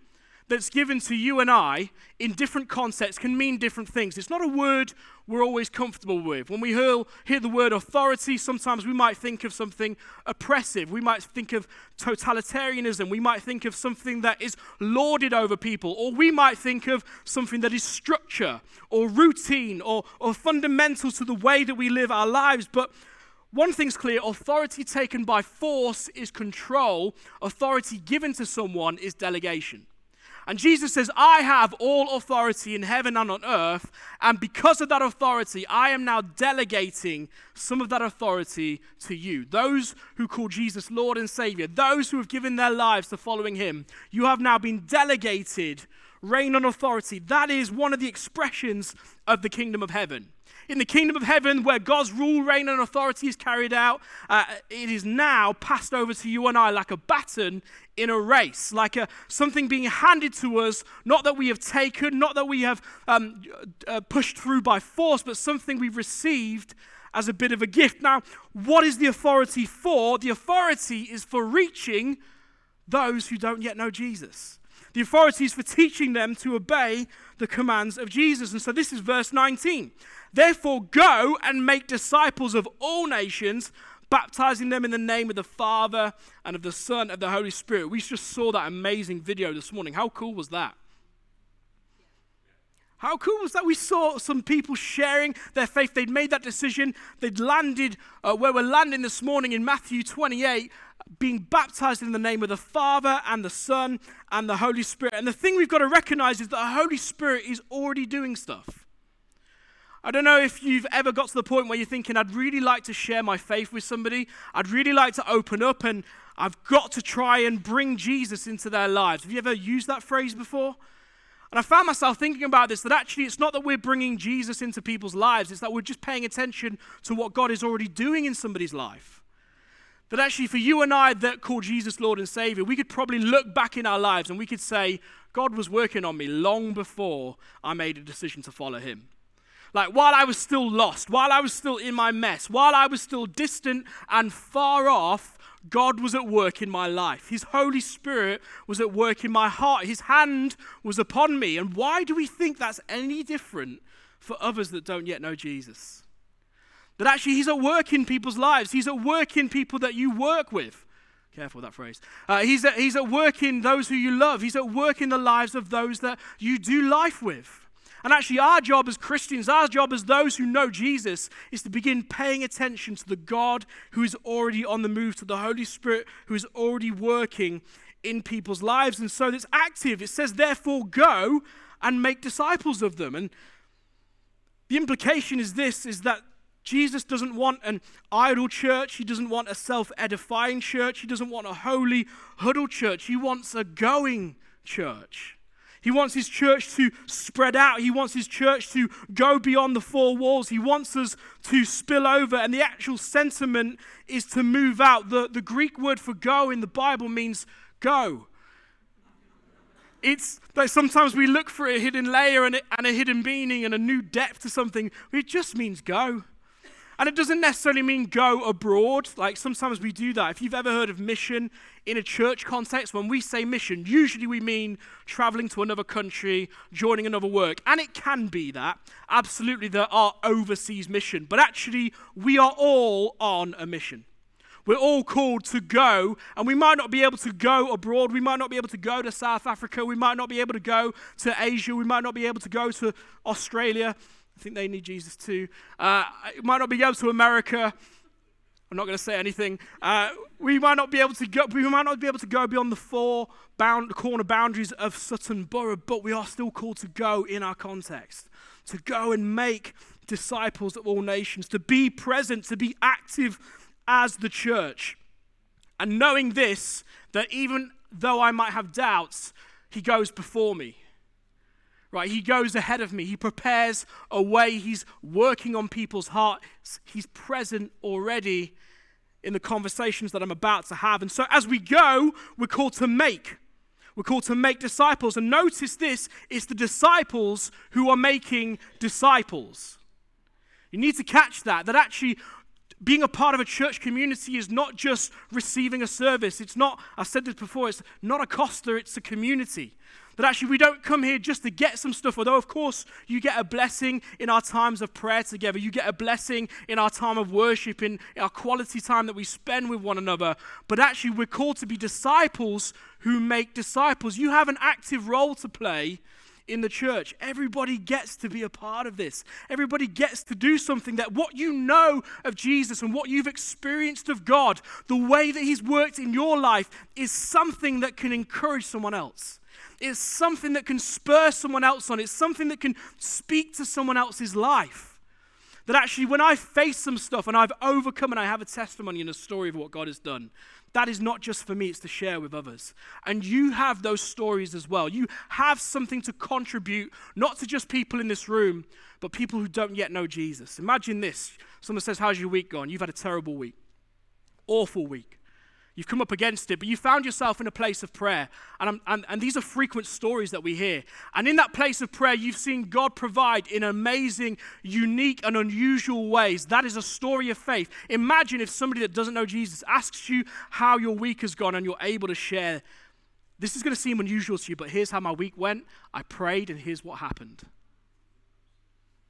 that's 0.50 0.68
given 0.68 1.00
to 1.00 1.14
you 1.14 1.40
and 1.40 1.50
I 1.50 1.90
in 2.18 2.32
different 2.32 2.68
contexts 2.68 3.18
can 3.18 3.38
mean 3.38 3.56
different 3.56 3.88
things. 3.88 4.18
It's 4.18 4.28
not 4.28 4.42
a 4.42 4.48
word 4.48 4.92
we're 5.26 5.44
always 5.44 5.70
comfortable 5.70 6.20
with. 6.20 6.50
When 6.50 6.60
we 6.60 6.74
hear, 6.74 7.04
hear 7.24 7.38
the 7.38 7.48
word 7.48 7.72
authority, 7.72 8.36
sometimes 8.36 8.84
we 8.84 8.92
might 8.92 9.16
think 9.16 9.44
of 9.44 9.52
something 9.52 9.96
oppressive. 10.26 10.90
We 10.90 11.00
might 11.00 11.22
think 11.22 11.52
of 11.52 11.68
totalitarianism. 11.98 13.08
We 13.08 13.20
might 13.20 13.42
think 13.42 13.64
of 13.64 13.76
something 13.76 14.22
that 14.22 14.42
is 14.42 14.56
lorded 14.80 15.32
over 15.32 15.56
people. 15.56 15.94
Or 15.96 16.12
we 16.12 16.32
might 16.32 16.58
think 16.58 16.88
of 16.88 17.04
something 17.24 17.60
that 17.60 17.72
is 17.72 17.84
structure 17.84 18.60
or 18.90 19.08
routine 19.08 19.80
or, 19.80 20.04
or 20.18 20.34
fundamental 20.34 21.12
to 21.12 21.24
the 21.24 21.34
way 21.34 21.62
that 21.62 21.76
we 21.76 21.88
live 21.88 22.10
our 22.10 22.26
lives. 22.26 22.68
But 22.70 22.90
one 23.52 23.72
thing's 23.72 23.96
clear 23.96 24.18
authority 24.24 24.82
taken 24.82 25.24
by 25.24 25.42
force 25.42 26.08
is 26.08 26.32
control, 26.32 27.14
authority 27.40 27.98
given 27.98 28.32
to 28.34 28.46
someone 28.46 28.98
is 28.98 29.14
delegation. 29.14 29.86
And 30.46 30.58
Jesus 30.58 30.94
says, 30.94 31.10
I 31.16 31.40
have 31.40 31.74
all 31.74 32.16
authority 32.16 32.74
in 32.74 32.82
heaven 32.82 33.16
and 33.16 33.30
on 33.30 33.44
earth. 33.44 33.90
And 34.20 34.40
because 34.40 34.80
of 34.80 34.88
that 34.88 35.02
authority, 35.02 35.66
I 35.66 35.90
am 35.90 36.04
now 36.04 36.20
delegating 36.20 37.28
some 37.54 37.80
of 37.80 37.88
that 37.90 38.02
authority 38.02 38.80
to 39.00 39.14
you. 39.14 39.44
Those 39.44 39.94
who 40.16 40.26
call 40.26 40.48
Jesus 40.48 40.90
Lord 40.90 41.18
and 41.18 41.28
Savior, 41.28 41.66
those 41.66 42.10
who 42.10 42.16
have 42.16 42.28
given 42.28 42.56
their 42.56 42.70
lives 42.70 43.08
to 43.08 43.16
following 43.16 43.56
Him, 43.56 43.86
you 44.10 44.26
have 44.26 44.40
now 44.40 44.58
been 44.58 44.80
delegated 44.86 45.86
reign 46.22 46.54
and 46.54 46.66
authority. 46.66 47.18
That 47.18 47.50
is 47.50 47.70
one 47.70 47.92
of 47.92 48.00
the 48.00 48.08
expressions 48.08 48.94
of 49.26 49.42
the 49.42 49.48
kingdom 49.48 49.82
of 49.82 49.90
heaven 49.90 50.28
in 50.70 50.78
the 50.78 50.84
kingdom 50.84 51.16
of 51.16 51.24
heaven 51.24 51.64
where 51.64 51.80
God's 51.80 52.12
rule, 52.12 52.42
reign, 52.42 52.68
and 52.68 52.80
authority 52.80 53.26
is 53.26 53.34
carried 53.34 53.72
out, 53.72 54.00
uh, 54.28 54.44
it 54.70 54.88
is 54.88 55.04
now 55.04 55.52
passed 55.54 55.92
over 55.92 56.14
to 56.14 56.30
you 56.30 56.46
and 56.46 56.56
I 56.56 56.70
like 56.70 56.92
a 56.92 56.96
baton 56.96 57.62
in 57.96 58.08
a 58.08 58.18
race, 58.18 58.72
like 58.72 58.96
a, 58.96 59.08
something 59.26 59.66
being 59.66 59.84
handed 59.84 60.32
to 60.34 60.58
us, 60.60 60.84
not 61.04 61.24
that 61.24 61.36
we 61.36 61.48
have 61.48 61.58
taken, 61.58 62.20
not 62.20 62.36
that 62.36 62.46
we 62.46 62.62
have 62.62 62.80
um, 63.08 63.42
uh, 63.88 64.00
pushed 64.00 64.38
through 64.38 64.62
by 64.62 64.78
force, 64.78 65.22
but 65.24 65.36
something 65.36 65.80
we've 65.80 65.96
received 65.96 66.74
as 67.12 67.28
a 67.28 67.32
bit 67.32 67.50
of 67.50 67.60
a 67.60 67.66
gift. 67.66 68.00
Now, 68.00 68.22
what 68.52 68.84
is 68.84 68.98
the 68.98 69.06
authority 69.06 69.66
for? 69.66 70.18
The 70.18 70.30
authority 70.30 71.02
is 71.02 71.24
for 71.24 71.44
reaching 71.44 72.18
those 72.86 73.28
who 73.28 73.36
don't 73.36 73.60
yet 73.60 73.76
know 73.76 73.90
Jesus. 73.90 74.59
The 74.92 75.02
authorities 75.02 75.52
for 75.52 75.62
teaching 75.62 76.12
them 76.12 76.34
to 76.36 76.56
obey 76.56 77.06
the 77.38 77.46
commands 77.46 77.96
of 77.96 78.08
Jesus. 78.08 78.52
And 78.52 78.60
so 78.60 78.72
this 78.72 78.92
is 78.92 79.00
verse 79.00 79.32
19. 79.32 79.92
Therefore, 80.32 80.82
go 80.82 81.38
and 81.42 81.64
make 81.64 81.86
disciples 81.86 82.54
of 82.54 82.68
all 82.80 83.06
nations, 83.06 83.72
baptizing 84.10 84.68
them 84.68 84.84
in 84.84 84.90
the 84.90 84.98
name 84.98 85.30
of 85.30 85.36
the 85.36 85.44
Father 85.44 86.12
and 86.44 86.56
of 86.56 86.62
the 86.62 86.72
Son 86.72 87.02
and 87.02 87.12
of 87.12 87.20
the 87.20 87.30
Holy 87.30 87.50
Spirit. 87.50 87.88
We 87.88 88.00
just 88.00 88.28
saw 88.28 88.52
that 88.52 88.66
amazing 88.66 89.22
video 89.22 89.52
this 89.52 89.72
morning. 89.72 89.94
How 89.94 90.08
cool 90.08 90.34
was 90.34 90.48
that? 90.48 90.74
How 93.00 93.16
cool 93.16 93.38
was 93.40 93.52
that? 93.52 93.64
We 93.64 93.74
saw 93.74 94.18
some 94.18 94.42
people 94.42 94.74
sharing 94.74 95.34
their 95.54 95.66
faith. 95.66 95.94
They'd 95.94 96.10
made 96.10 96.28
that 96.30 96.42
decision. 96.42 96.94
They'd 97.20 97.40
landed 97.40 97.96
uh, 98.22 98.36
where 98.36 98.52
we're 98.52 98.60
landing 98.60 99.00
this 99.00 99.22
morning 99.22 99.52
in 99.52 99.64
Matthew 99.64 100.02
28, 100.02 100.70
being 101.18 101.38
baptized 101.38 102.02
in 102.02 102.12
the 102.12 102.18
name 102.18 102.42
of 102.42 102.50
the 102.50 102.58
Father 102.58 103.22
and 103.26 103.42
the 103.42 103.48
Son 103.48 104.00
and 104.30 104.50
the 104.50 104.58
Holy 104.58 104.82
Spirit. 104.82 105.14
And 105.16 105.26
the 105.26 105.32
thing 105.32 105.56
we've 105.56 105.66
got 105.66 105.78
to 105.78 105.88
recognize 105.88 106.42
is 106.42 106.48
that 106.48 106.56
the 106.56 106.74
Holy 106.74 106.98
Spirit 106.98 107.44
is 107.48 107.62
already 107.70 108.04
doing 108.04 108.36
stuff. 108.36 108.86
I 110.04 110.10
don't 110.10 110.24
know 110.24 110.38
if 110.38 110.62
you've 110.62 110.86
ever 110.92 111.10
got 111.10 111.28
to 111.28 111.34
the 111.34 111.42
point 111.42 111.68
where 111.68 111.78
you're 111.78 111.86
thinking, 111.86 112.18
I'd 112.18 112.34
really 112.34 112.60
like 112.60 112.84
to 112.84 112.92
share 112.92 113.22
my 113.22 113.38
faith 113.38 113.72
with 113.72 113.82
somebody. 113.82 114.28
I'd 114.52 114.68
really 114.68 114.92
like 114.92 115.14
to 115.14 115.26
open 115.26 115.62
up 115.62 115.84
and 115.84 116.04
I've 116.36 116.62
got 116.64 116.92
to 116.92 117.02
try 117.02 117.38
and 117.38 117.62
bring 117.62 117.96
Jesus 117.96 118.46
into 118.46 118.68
their 118.68 118.88
lives. 118.88 119.22
Have 119.22 119.32
you 119.32 119.38
ever 119.38 119.54
used 119.54 119.86
that 119.86 120.02
phrase 120.02 120.34
before? 120.34 120.76
And 121.50 121.58
I 121.58 121.62
found 121.62 121.86
myself 121.86 122.16
thinking 122.16 122.44
about 122.44 122.68
this 122.68 122.82
that 122.82 122.92
actually 122.92 123.24
it's 123.24 123.38
not 123.38 123.52
that 123.54 123.64
we're 123.64 123.78
bringing 123.78 124.18
Jesus 124.18 124.62
into 124.62 124.80
people's 124.80 125.14
lives, 125.14 125.50
it's 125.50 125.60
that 125.60 125.72
we're 125.72 125.80
just 125.80 126.00
paying 126.00 126.24
attention 126.24 126.78
to 127.04 127.14
what 127.14 127.34
God 127.34 127.50
is 127.50 127.64
already 127.64 127.88
doing 127.88 128.24
in 128.24 128.34
somebody's 128.34 128.72
life. 128.72 129.22
That 130.10 130.20
actually, 130.20 130.48
for 130.48 130.56
you 130.56 130.82
and 130.82 130.92
I 130.92 131.14
that 131.14 131.40
call 131.40 131.60
Jesus 131.60 132.00
Lord 132.00 132.18
and 132.18 132.28
Savior, 132.28 132.64
we 132.64 132.74
could 132.74 132.88
probably 132.88 133.20
look 133.20 133.54
back 133.54 133.76
in 133.76 133.86
our 133.86 133.98
lives 133.98 134.28
and 134.28 134.38
we 134.38 134.46
could 134.46 134.60
say, 134.60 135.00
God 135.32 135.56
was 135.56 135.70
working 135.70 136.04
on 136.04 136.16
me 136.16 136.26
long 136.26 136.72
before 136.72 137.36
I 137.62 137.74
made 137.74 137.96
a 137.96 138.02
decision 138.02 138.42
to 138.42 138.52
follow 138.52 138.78
Him. 138.78 139.08
Like 139.72 139.90
while 139.90 140.12
I 140.14 140.24
was 140.24 140.36
still 140.36 140.68
lost, 140.68 141.10
while 141.10 141.32
I 141.32 141.40
was 141.40 141.52
still 141.52 141.76
in 141.76 141.94
my 141.94 142.10
mess, 142.10 142.50
while 142.50 142.74
I 142.74 142.88
was 142.88 143.02
still 143.02 143.26
distant 143.26 143.86
and 144.08 144.32
far 144.32 144.88
off, 144.88 145.38
God 145.68 146.00
was 146.00 146.14
at 146.14 146.26
work 146.26 146.62
in 146.62 146.70
my 146.70 146.86
life. 146.86 147.28
His 147.28 147.42
Holy 147.44 147.80
Spirit 147.80 148.40
was 148.66 148.80
at 148.80 148.92
work 148.92 149.24
in 149.24 149.30
my 149.30 149.48
heart. 149.48 149.84
His 149.84 150.00
hand 150.02 150.56
was 150.82 150.98
upon 150.98 151.38
me. 151.38 151.58
And 151.58 151.74
why 151.74 152.02
do 152.04 152.14
we 152.14 152.26
think 152.26 152.58
that's 152.58 152.80
any 152.88 153.22
different 153.22 153.82
for 154.18 154.36
others 154.40 154.70
that 154.70 154.84
don't 154.84 155.06
yet 155.06 155.20
know 155.20 155.34
Jesus? 155.34 156.02
That 156.96 157.06
actually 157.06 157.34
He's 157.34 157.48
at 157.48 157.60
work 157.60 157.92
in 157.92 158.06
people's 158.06 158.38
lives, 158.38 158.72
He's 158.72 158.88
at 158.88 159.02
work 159.02 159.36
in 159.36 159.48
people 159.48 159.78
that 159.80 159.94
you 159.94 160.14
work 160.14 160.50
with. 160.50 160.86
Careful 161.34 161.60
that 161.60 161.74
phrase. 161.74 162.00
Uh, 162.28 162.40
he's, 162.40 162.64
at, 162.64 162.74
he's 162.74 162.96
at 162.96 163.08
work 163.08 163.42
in 163.42 163.60
those 163.60 163.88
who 163.88 163.94
you 163.94 164.10
love. 164.10 164.42
He's 164.42 164.56
at 164.56 164.68
work 164.68 165.00
in 165.00 165.10
the 165.10 165.18
lives 165.18 165.54
of 165.54 165.70
those 165.70 166.00
that 166.00 166.18
you 166.40 166.58
do 166.58 166.82
life 166.82 167.22
with. 167.22 167.68
And 168.02 168.12
actually, 168.12 168.38
our 168.38 168.60
job 168.60 168.88
as 168.88 168.96
Christians, 168.96 169.48
our 169.48 169.68
job 169.68 169.92
as 169.92 170.04
those 170.04 170.36
who 170.36 170.46
know 170.46 170.70
Jesus, 170.70 171.28
is 171.52 171.62
to 171.62 171.70
begin 171.70 172.02
paying 172.02 172.42
attention 172.42 172.94
to 172.96 173.06
the 173.06 173.16
God 173.16 173.66
who 173.92 174.02
is 174.02 174.14
already 174.24 174.64
on 174.64 174.82
the 174.82 174.88
move, 174.88 175.16
to 175.16 175.24
the 175.24 175.38
Holy 175.38 175.64
Spirit 175.64 176.06
who 176.26 176.34
is 176.34 176.44
already 176.54 176.90
working 176.90 177.62
in 178.02 178.22
people's 178.22 178.62
lives. 178.62 178.98
And 178.98 179.10
so 179.10 179.28
it's 179.28 179.46
active. 179.52 180.00
It 180.02 180.08
says, 180.08 180.34
therefore, 180.34 180.86
go 180.86 181.42
and 181.82 182.02
make 182.02 182.20
disciples 182.20 182.82
of 182.82 182.96
them. 182.96 183.14
And 183.14 183.30
the 184.68 184.76
implication 184.76 185.40
is 185.40 185.54
this 185.54 185.84
is 185.84 186.02
that 186.02 186.20
Jesus 186.62 187.04
doesn't 187.04 187.34
want 187.34 187.60
an 187.64 187.80
idle 188.12 188.48
church. 188.48 188.96
He 188.96 189.04
doesn't 189.04 189.28
want 189.28 189.48
a 189.48 189.54
self 189.54 189.90
edifying 189.96 190.60
church. 190.60 191.00
He 191.00 191.06
doesn't 191.06 191.30
want 191.30 191.46
a 191.46 191.54
holy, 191.54 192.06
huddle 192.38 192.68
church. 192.68 193.04
He 193.04 193.16
wants 193.16 193.54
a 193.54 193.64
going 193.64 194.36
church. 194.64 195.39
He 195.82 195.90
wants 195.90 196.14
his 196.14 196.28
church 196.28 196.74
to 196.74 196.90
spread 197.06 197.56
out. 197.56 197.80
He 197.80 197.90
wants 197.90 198.12
his 198.12 198.28
church 198.28 198.70
to 198.72 198.88
go 199.14 199.38
beyond 199.38 199.74
the 199.74 199.80
four 199.80 200.16
walls. 200.16 200.50
He 200.50 200.58
wants 200.58 200.94
us 200.94 201.16
to 201.44 201.64
spill 201.64 202.06
over. 202.06 202.36
And 202.36 202.52
the 202.52 202.62
actual 202.62 202.98
sentiment 202.98 203.80
is 204.06 204.26
to 204.26 204.42
move 204.42 204.80
out. 204.80 205.08
The, 205.08 205.28
the 205.28 205.40
Greek 205.40 205.78
word 205.78 205.98
for 205.98 206.12
go 206.12 206.50
in 206.50 206.60
the 206.60 206.66
Bible 206.66 207.08
means 207.08 207.46
go. 207.80 208.26
It's 210.02 210.40
like 210.54 210.68
sometimes 210.68 211.14
we 211.14 211.26
look 211.26 211.50
for 211.50 211.66
a 211.66 211.78
hidden 211.78 212.10
layer 212.10 212.44
and, 212.44 212.60
and 212.76 212.86
a 212.86 212.92
hidden 212.92 213.22
meaning 213.22 213.64
and 213.64 213.74
a 213.74 213.78
new 213.78 214.02
depth 214.02 214.40
to 214.40 214.50
something. 214.50 214.90
It 215.12 215.26
just 215.26 215.56
means 215.56 215.80
go. 215.80 216.24
And 217.00 217.08
it 217.08 217.16
doesn't 217.16 217.40
necessarily 217.40 217.80
mean 217.80 218.04
go 218.04 218.44
abroad. 218.44 219.08
Like 219.16 219.38
sometimes 219.38 219.80
we 219.80 219.90
do 219.90 220.12
that. 220.12 220.32
If 220.32 220.42
you've 220.42 220.52
ever 220.52 220.70
heard 220.70 220.90
of 220.90 221.00
mission 221.00 221.50
in 221.86 221.96
a 221.96 222.02
church 222.02 222.44
context, 222.44 222.92
when 222.92 223.08
we 223.08 223.22
say 223.22 223.46
mission, 223.46 223.84
usually 223.86 224.26
we 224.26 224.38
mean 224.38 224.76
traveling 225.06 225.48
to 225.48 225.62
another 225.62 225.82
country, 225.82 226.50
joining 226.74 227.06
another 227.06 227.26
work. 227.26 227.62
And 227.64 227.80
it 227.80 227.94
can 227.94 228.26
be 228.26 228.50
that. 228.52 228.80
Absolutely, 229.08 229.68
there 229.68 229.90
are 229.90 230.12
overseas 230.22 230.90
mission. 230.90 231.24
But 231.26 231.38
actually, 231.38 231.94
we 232.14 232.36
are 232.36 232.52
all 232.58 233.16
on 233.18 233.54
a 233.58 233.64
mission. 233.64 234.04
We're 234.66 234.76
all 234.76 235.02
called 235.02 235.46
to 235.46 235.62
go, 235.62 236.18
and 236.36 236.46
we 236.46 236.54
might 236.54 236.76
not 236.76 236.90
be 236.90 237.02
able 237.02 237.16
to 237.16 237.32
go 237.32 237.72
abroad. 237.72 238.12
We 238.12 238.20
might 238.20 238.38
not 238.38 238.50
be 238.50 238.58
able 238.58 238.68
to 238.68 238.76
go 238.76 239.00
to 239.00 239.10
South 239.10 239.46
Africa. 239.46 239.86
We 239.86 239.96
might 239.96 240.18
not 240.18 240.28
be 240.28 240.40
able 240.40 240.52
to 240.52 240.60
go 240.60 240.92
to 241.20 241.34
Asia. 241.40 241.74
We 241.74 241.84
might 241.84 242.02
not 242.02 242.14
be 242.14 242.26
able 242.26 242.42
to 242.42 242.48
go 242.50 242.70
to 242.72 242.92
Australia. 243.24 243.96
I 244.40 244.42
think 244.42 244.54
they 244.54 244.68
need 244.68 244.84
Jesus 244.84 245.16
too. 245.16 245.48
Uh, 245.78 246.04
it 246.34 246.42
might 246.42 246.58
not 246.58 246.70
be 246.70 246.82
able 246.82 246.94
to 246.94 247.10
America. 247.10 247.74
I'm 248.70 248.76
not 248.76 248.86
going 248.86 248.96
to 248.96 249.02
say 249.02 249.16
anything. 249.16 249.58
Uh, 249.82 250.08
we 250.38 250.58
might 250.58 250.78
not 250.78 250.90
be 250.90 250.98
able 250.98 251.12
to 251.12 251.26
go. 251.26 251.44
We 251.52 251.68
might 251.68 251.82
not 251.82 252.00
be 252.00 252.06
able 252.06 252.20
to 252.20 252.26
go 252.26 252.46
beyond 252.46 252.72
the 252.72 252.76
four 252.76 253.28
bound, 253.58 253.94
corner 253.94 254.24
boundaries 254.24 254.72
of 254.72 254.96
Sutton 254.96 255.44
Borough, 255.44 255.76
but 255.76 256.02
we 256.02 256.10
are 256.10 256.24
still 256.24 256.50
called 256.50 256.78
to 256.78 256.88
go 256.88 257.24
in 257.24 257.42
our 257.42 257.54
context, 257.54 258.30
to 258.68 258.78
go 258.78 259.12
and 259.12 259.36
make 259.36 259.74
disciples 260.06 260.74
of 260.74 260.86
all 260.86 261.02
nations, 261.02 261.46
to 261.48 261.58
be 261.58 261.90
present, 261.90 262.44
to 262.44 262.56
be 262.56 262.74
active 262.80 263.38
as 263.86 264.16
the 264.16 264.30
church, 264.30 264.96
and 265.78 265.98
knowing 265.98 266.30
this 266.30 266.82
that 267.12 267.30
even 267.30 267.72
though 267.92 268.22
I 268.22 268.30
might 268.30 268.52
have 268.52 268.72
doubts, 268.72 269.34
He 269.68 269.82
goes 269.82 270.10
before 270.10 270.54
me 270.54 270.76
right? 271.92 272.10
He 272.10 272.20
goes 272.20 272.54
ahead 272.54 272.80
of 272.80 272.92
me. 272.92 273.04
He 273.04 273.16
prepares 273.16 273.86
a 274.10 274.22
way. 274.22 274.58
He's 274.58 274.84
working 275.02 275.56
on 275.56 275.68
people's 275.68 276.08
hearts. 276.08 276.80
He's 276.84 277.06
present 277.06 277.72
already 277.82 278.54
in 279.22 279.32
the 279.32 279.40
conversations 279.40 280.12
that 280.12 280.22
I'm 280.22 280.30
about 280.30 280.66
to 280.66 280.76
have. 280.76 281.02
And 281.02 281.10
so 281.10 281.24
as 281.30 281.46
we 281.46 281.58
go, 281.58 282.12
we're 282.38 282.46
called 282.46 282.74
to 282.74 282.86
make. 282.86 283.36
We're 283.96 284.04
called 284.04 284.24
to 284.24 284.34
make 284.34 284.60
disciples. 284.60 285.16
And 285.16 285.28
notice 285.28 285.76
this 285.76 286.08
it's 286.30 286.46
the 286.46 286.54
disciples 286.54 287.50
who 287.72 287.90
are 287.90 287.96
making 287.96 288.58
disciples. 288.78 289.78
You 290.70 290.78
need 290.78 290.96
to 290.96 291.04
catch 291.04 291.42
that, 291.42 291.66
that 291.66 291.74
actually 291.74 292.16
being 292.82 293.02
a 293.02 293.08
part 293.08 293.34
of 293.34 293.40
a 293.40 293.44
church 293.44 293.80
community 293.80 294.38
is 294.38 294.50
not 294.50 294.74
just 294.74 295.12
receiving 295.32 295.82
a 295.82 295.86
service. 295.86 296.40
It's 296.40 296.56
not, 296.56 296.80
I've 296.96 297.08
said 297.08 297.24
this 297.24 297.34
before, 297.34 297.68
it's 297.68 297.82
not 298.00 298.22
a 298.22 298.26
Costa, 298.26 298.76
it's 298.76 298.96
a 298.96 299.00
community. 299.00 299.76
That 300.16 300.26
actually 300.26 300.50
we 300.50 300.58
don't 300.58 300.82
come 300.82 301.02
here 301.02 301.18
just 301.18 301.42
to 301.44 301.50
get 301.50 301.78
some 301.78 301.92
stuff, 301.92 302.18
although, 302.18 302.36
of 302.36 302.48
course, 302.48 302.84
you 303.06 303.20
get 303.20 303.38
a 303.38 303.44
blessing 303.44 304.02
in 304.18 304.28
our 304.28 304.42
times 304.42 304.82
of 304.82 304.92
prayer 304.92 305.22
together. 305.22 305.58
You 305.58 305.70
get 305.70 305.88
a 305.88 305.92
blessing 305.92 306.48
in 306.68 306.78
our 306.78 306.90
time 306.90 307.16
of 307.16 307.32
worship, 307.32 307.82
in 307.82 307.98
our 308.18 308.28
quality 308.28 308.80
time 308.80 309.06
that 309.06 309.14
we 309.14 309.24
spend 309.24 309.70
with 309.70 309.80
one 309.80 309.98
another. 309.98 310.36
But 310.68 310.78
actually, 310.78 311.10
we're 311.10 311.26
called 311.26 311.56
to 311.58 311.66
be 311.66 311.76
disciples 311.76 312.74
who 313.00 313.18
make 313.20 313.54
disciples. 313.54 314.18
You 314.18 314.30
have 314.30 314.48
an 314.48 314.58
active 314.60 315.08
role 315.08 315.34
to 315.36 315.48
play 315.48 316.00
in 316.50 316.60
the 316.60 316.68
church. 316.68 317.14
Everybody 317.20 317.78
gets 317.78 318.16
to 318.18 318.28
be 318.28 318.42
a 318.42 318.50
part 318.50 318.86
of 318.86 318.96
this. 318.96 319.24
Everybody 319.48 319.86
gets 319.86 320.22
to 320.24 320.34
do 320.34 320.58
something 320.58 320.96
that 320.96 321.12
what 321.12 321.36
you 321.36 321.52
know 321.52 322.02
of 322.24 322.34
Jesus 322.34 322.82
and 322.82 322.92
what 322.92 323.08
you've 323.08 323.26
experienced 323.26 324.08
of 324.08 324.24
God, 324.24 324.60
the 324.88 324.96
way 324.96 325.30
that 325.30 325.42
He's 325.42 325.62
worked 325.62 325.98
in 325.98 326.12
your 326.12 326.38
life, 326.38 326.68
is 326.96 327.12
something 327.12 327.80
that 327.80 327.96
can 327.96 328.12
encourage 328.12 328.66
someone 328.66 328.94
else. 328.94 329.39
It's 329.80 329.98
something 329.98 330.52
that 330.52 330.66
can 330.66 330.78
spur 330.78 331.30
someone 331.30 331.64
else 331.64 331.90
on. 331.90 332.00
It's 332.00 332.12
something 332.12 332.48
that 332.48 332.60
can 332.60 332.76
speak 332.98 333.56
to 333.56 333.64
someone 333.64 333.96
else's 333.96 334.36
life. 334.36 335.00
That 335.66 335.76
actually, 335.76 336.06
when 336.06 336.20
I 336.20 336.34
face 336.34 336.76
some 336.78 336.98
stuff 336.98 337.26
and 337.26 337.36
I've 337.36 337.52
overcome 337.62 338.12
and 338.12 338.20
I 338.20 338.24
have 338.24 338.42
a 338.42 338.44
testimony 338.44 339.00
and 339.00 339.08
a 339.08 339.14
story 339.14 339.48
of 339.48 339.56
what 339.56 339.70
God 339.70 339.86
has 339.86 339.98
done, 339.98 340.30
that 340.72 340.88
is 340.88 341.00
not 341.00 341.20
just 341.20 341.44
for 341.44 341.54
me, 341.54 341.68
it's 341.68 341.80
to 341.80 341.88
share 341.88 342.20
with 342.20 342.34
others. 342.34 342.74
And 343.06 343.24
you 343.24 343.52
have 343.52 343.82
those 343.82 344.00
stories 344.00 344.54
as 344.54 344.68
well. 344.68 344.88
You 344.88 345.06
have 345.30 345.60
something 345.60 346.02
to 346.02 346.12
contribute, 346.12 346.92
not 347.16 347.38
to 347.38 347.46
just 347.46 347.68
people 347.68 348.00
in 348.00 348.08
this 348.08 348.28
room, 348.28 348.64
but 349.00 349.12
people 349.12 349.38
who 349.38 349.48
don't 349.48 349.76
yet 349.76 349.90
know 349.90 350.06
Jesus. 350.06 350.58
Imagine 350.58 351.00
this 351.00 351.32
someone 351.60 351.80
says, 351.80 351.98
How's 351.98 352.18
your 352.18 352.28
week 352.28 352.50
gone? 352.50 352.68
You've 352.68 352.80
had 352.80 352.90
a 352.90 352.92
terrible 352.92 353.34
week, 353.34 353.54
awful 354.46 354.86
week. 354.86 355.19
You've 355.80 355.86
come 355.86 356.02
up 356.02 356.12
against 356.12 356.50
it, 356.50 356.58
but 356.58 356.68
you 356.68 356.76
found 356.76 357.06
yourself 357.06 357.40
in 357.40 357.46
a 357.46 357.50
place 357.50 357.82
of 357.82 357.90
prayer. 357.94 358.28
And, 358.60 358.82
and, 358.86 359.06
and 359.08 359.18
these 359.18 359.34
are 359.38 359.40
frequent 359.40 359.86
stories 359.86 360.30
that 360.30 360.42
we 360.42 360.54
hear. 360.54 360.84
And 361.14 361.26
in 361.26 361.36
that 361.36 361.54
place 361.54 361.80
of 361.80 361.90
prayer, 361.90 362.12
you've 362.12 362.36
seen 362.36 362.64
God 362.64 362.94
provide 362.94 363.46
in 363.46 363.62
amazing, 363.62 364.36
unique, 364.62 365.20
and 365.24 365.38
unusual 365.38 366.10
ways. 366.10 366.44
That 366.44 366.66
is 366.66 366.76
a 366.76 366.82
story 366.82 367.30
of 367.30 367.38
faith. 367.38 367.70
Imagine 367.88 368.42
if 368.42 368.50
somebody 368.50 368.82
that 368.82 368.92
doesn't 368.92 369.14
know 369.14 369.24
Jesus 369.24 369.64
asks 369.66 370.10
you 370.10 370.24
how 370.50 370.76
your 370.76 370.94
week 370.94 371.22
has 371.22 371.34
gone 371.34 371.54
and 371.54 371.64
you're 371.64 371.78
able 371.80 372.08
to 372.08 372.14
share. 372.14 372.60
This 373.38 373.56
is 373.56 373.62
going 373.62 373.74
to 373.74 373.80
seem 373.80 374.00
unusual 374.00 374.36
to 374.36 374.52
you, 374.52 374.56
but 374.56 374.68
here's 374.68 374.90
how 374.90 375.00
my 375.00 375.12
week 375.12 375.32
went. 375.34 375.64
I 375.94 376.02
prayed, 376.02 376.50
and 376.50 376.60
here's 376.60 376.84
what 376.84 376.98
happened. 376.98 377.40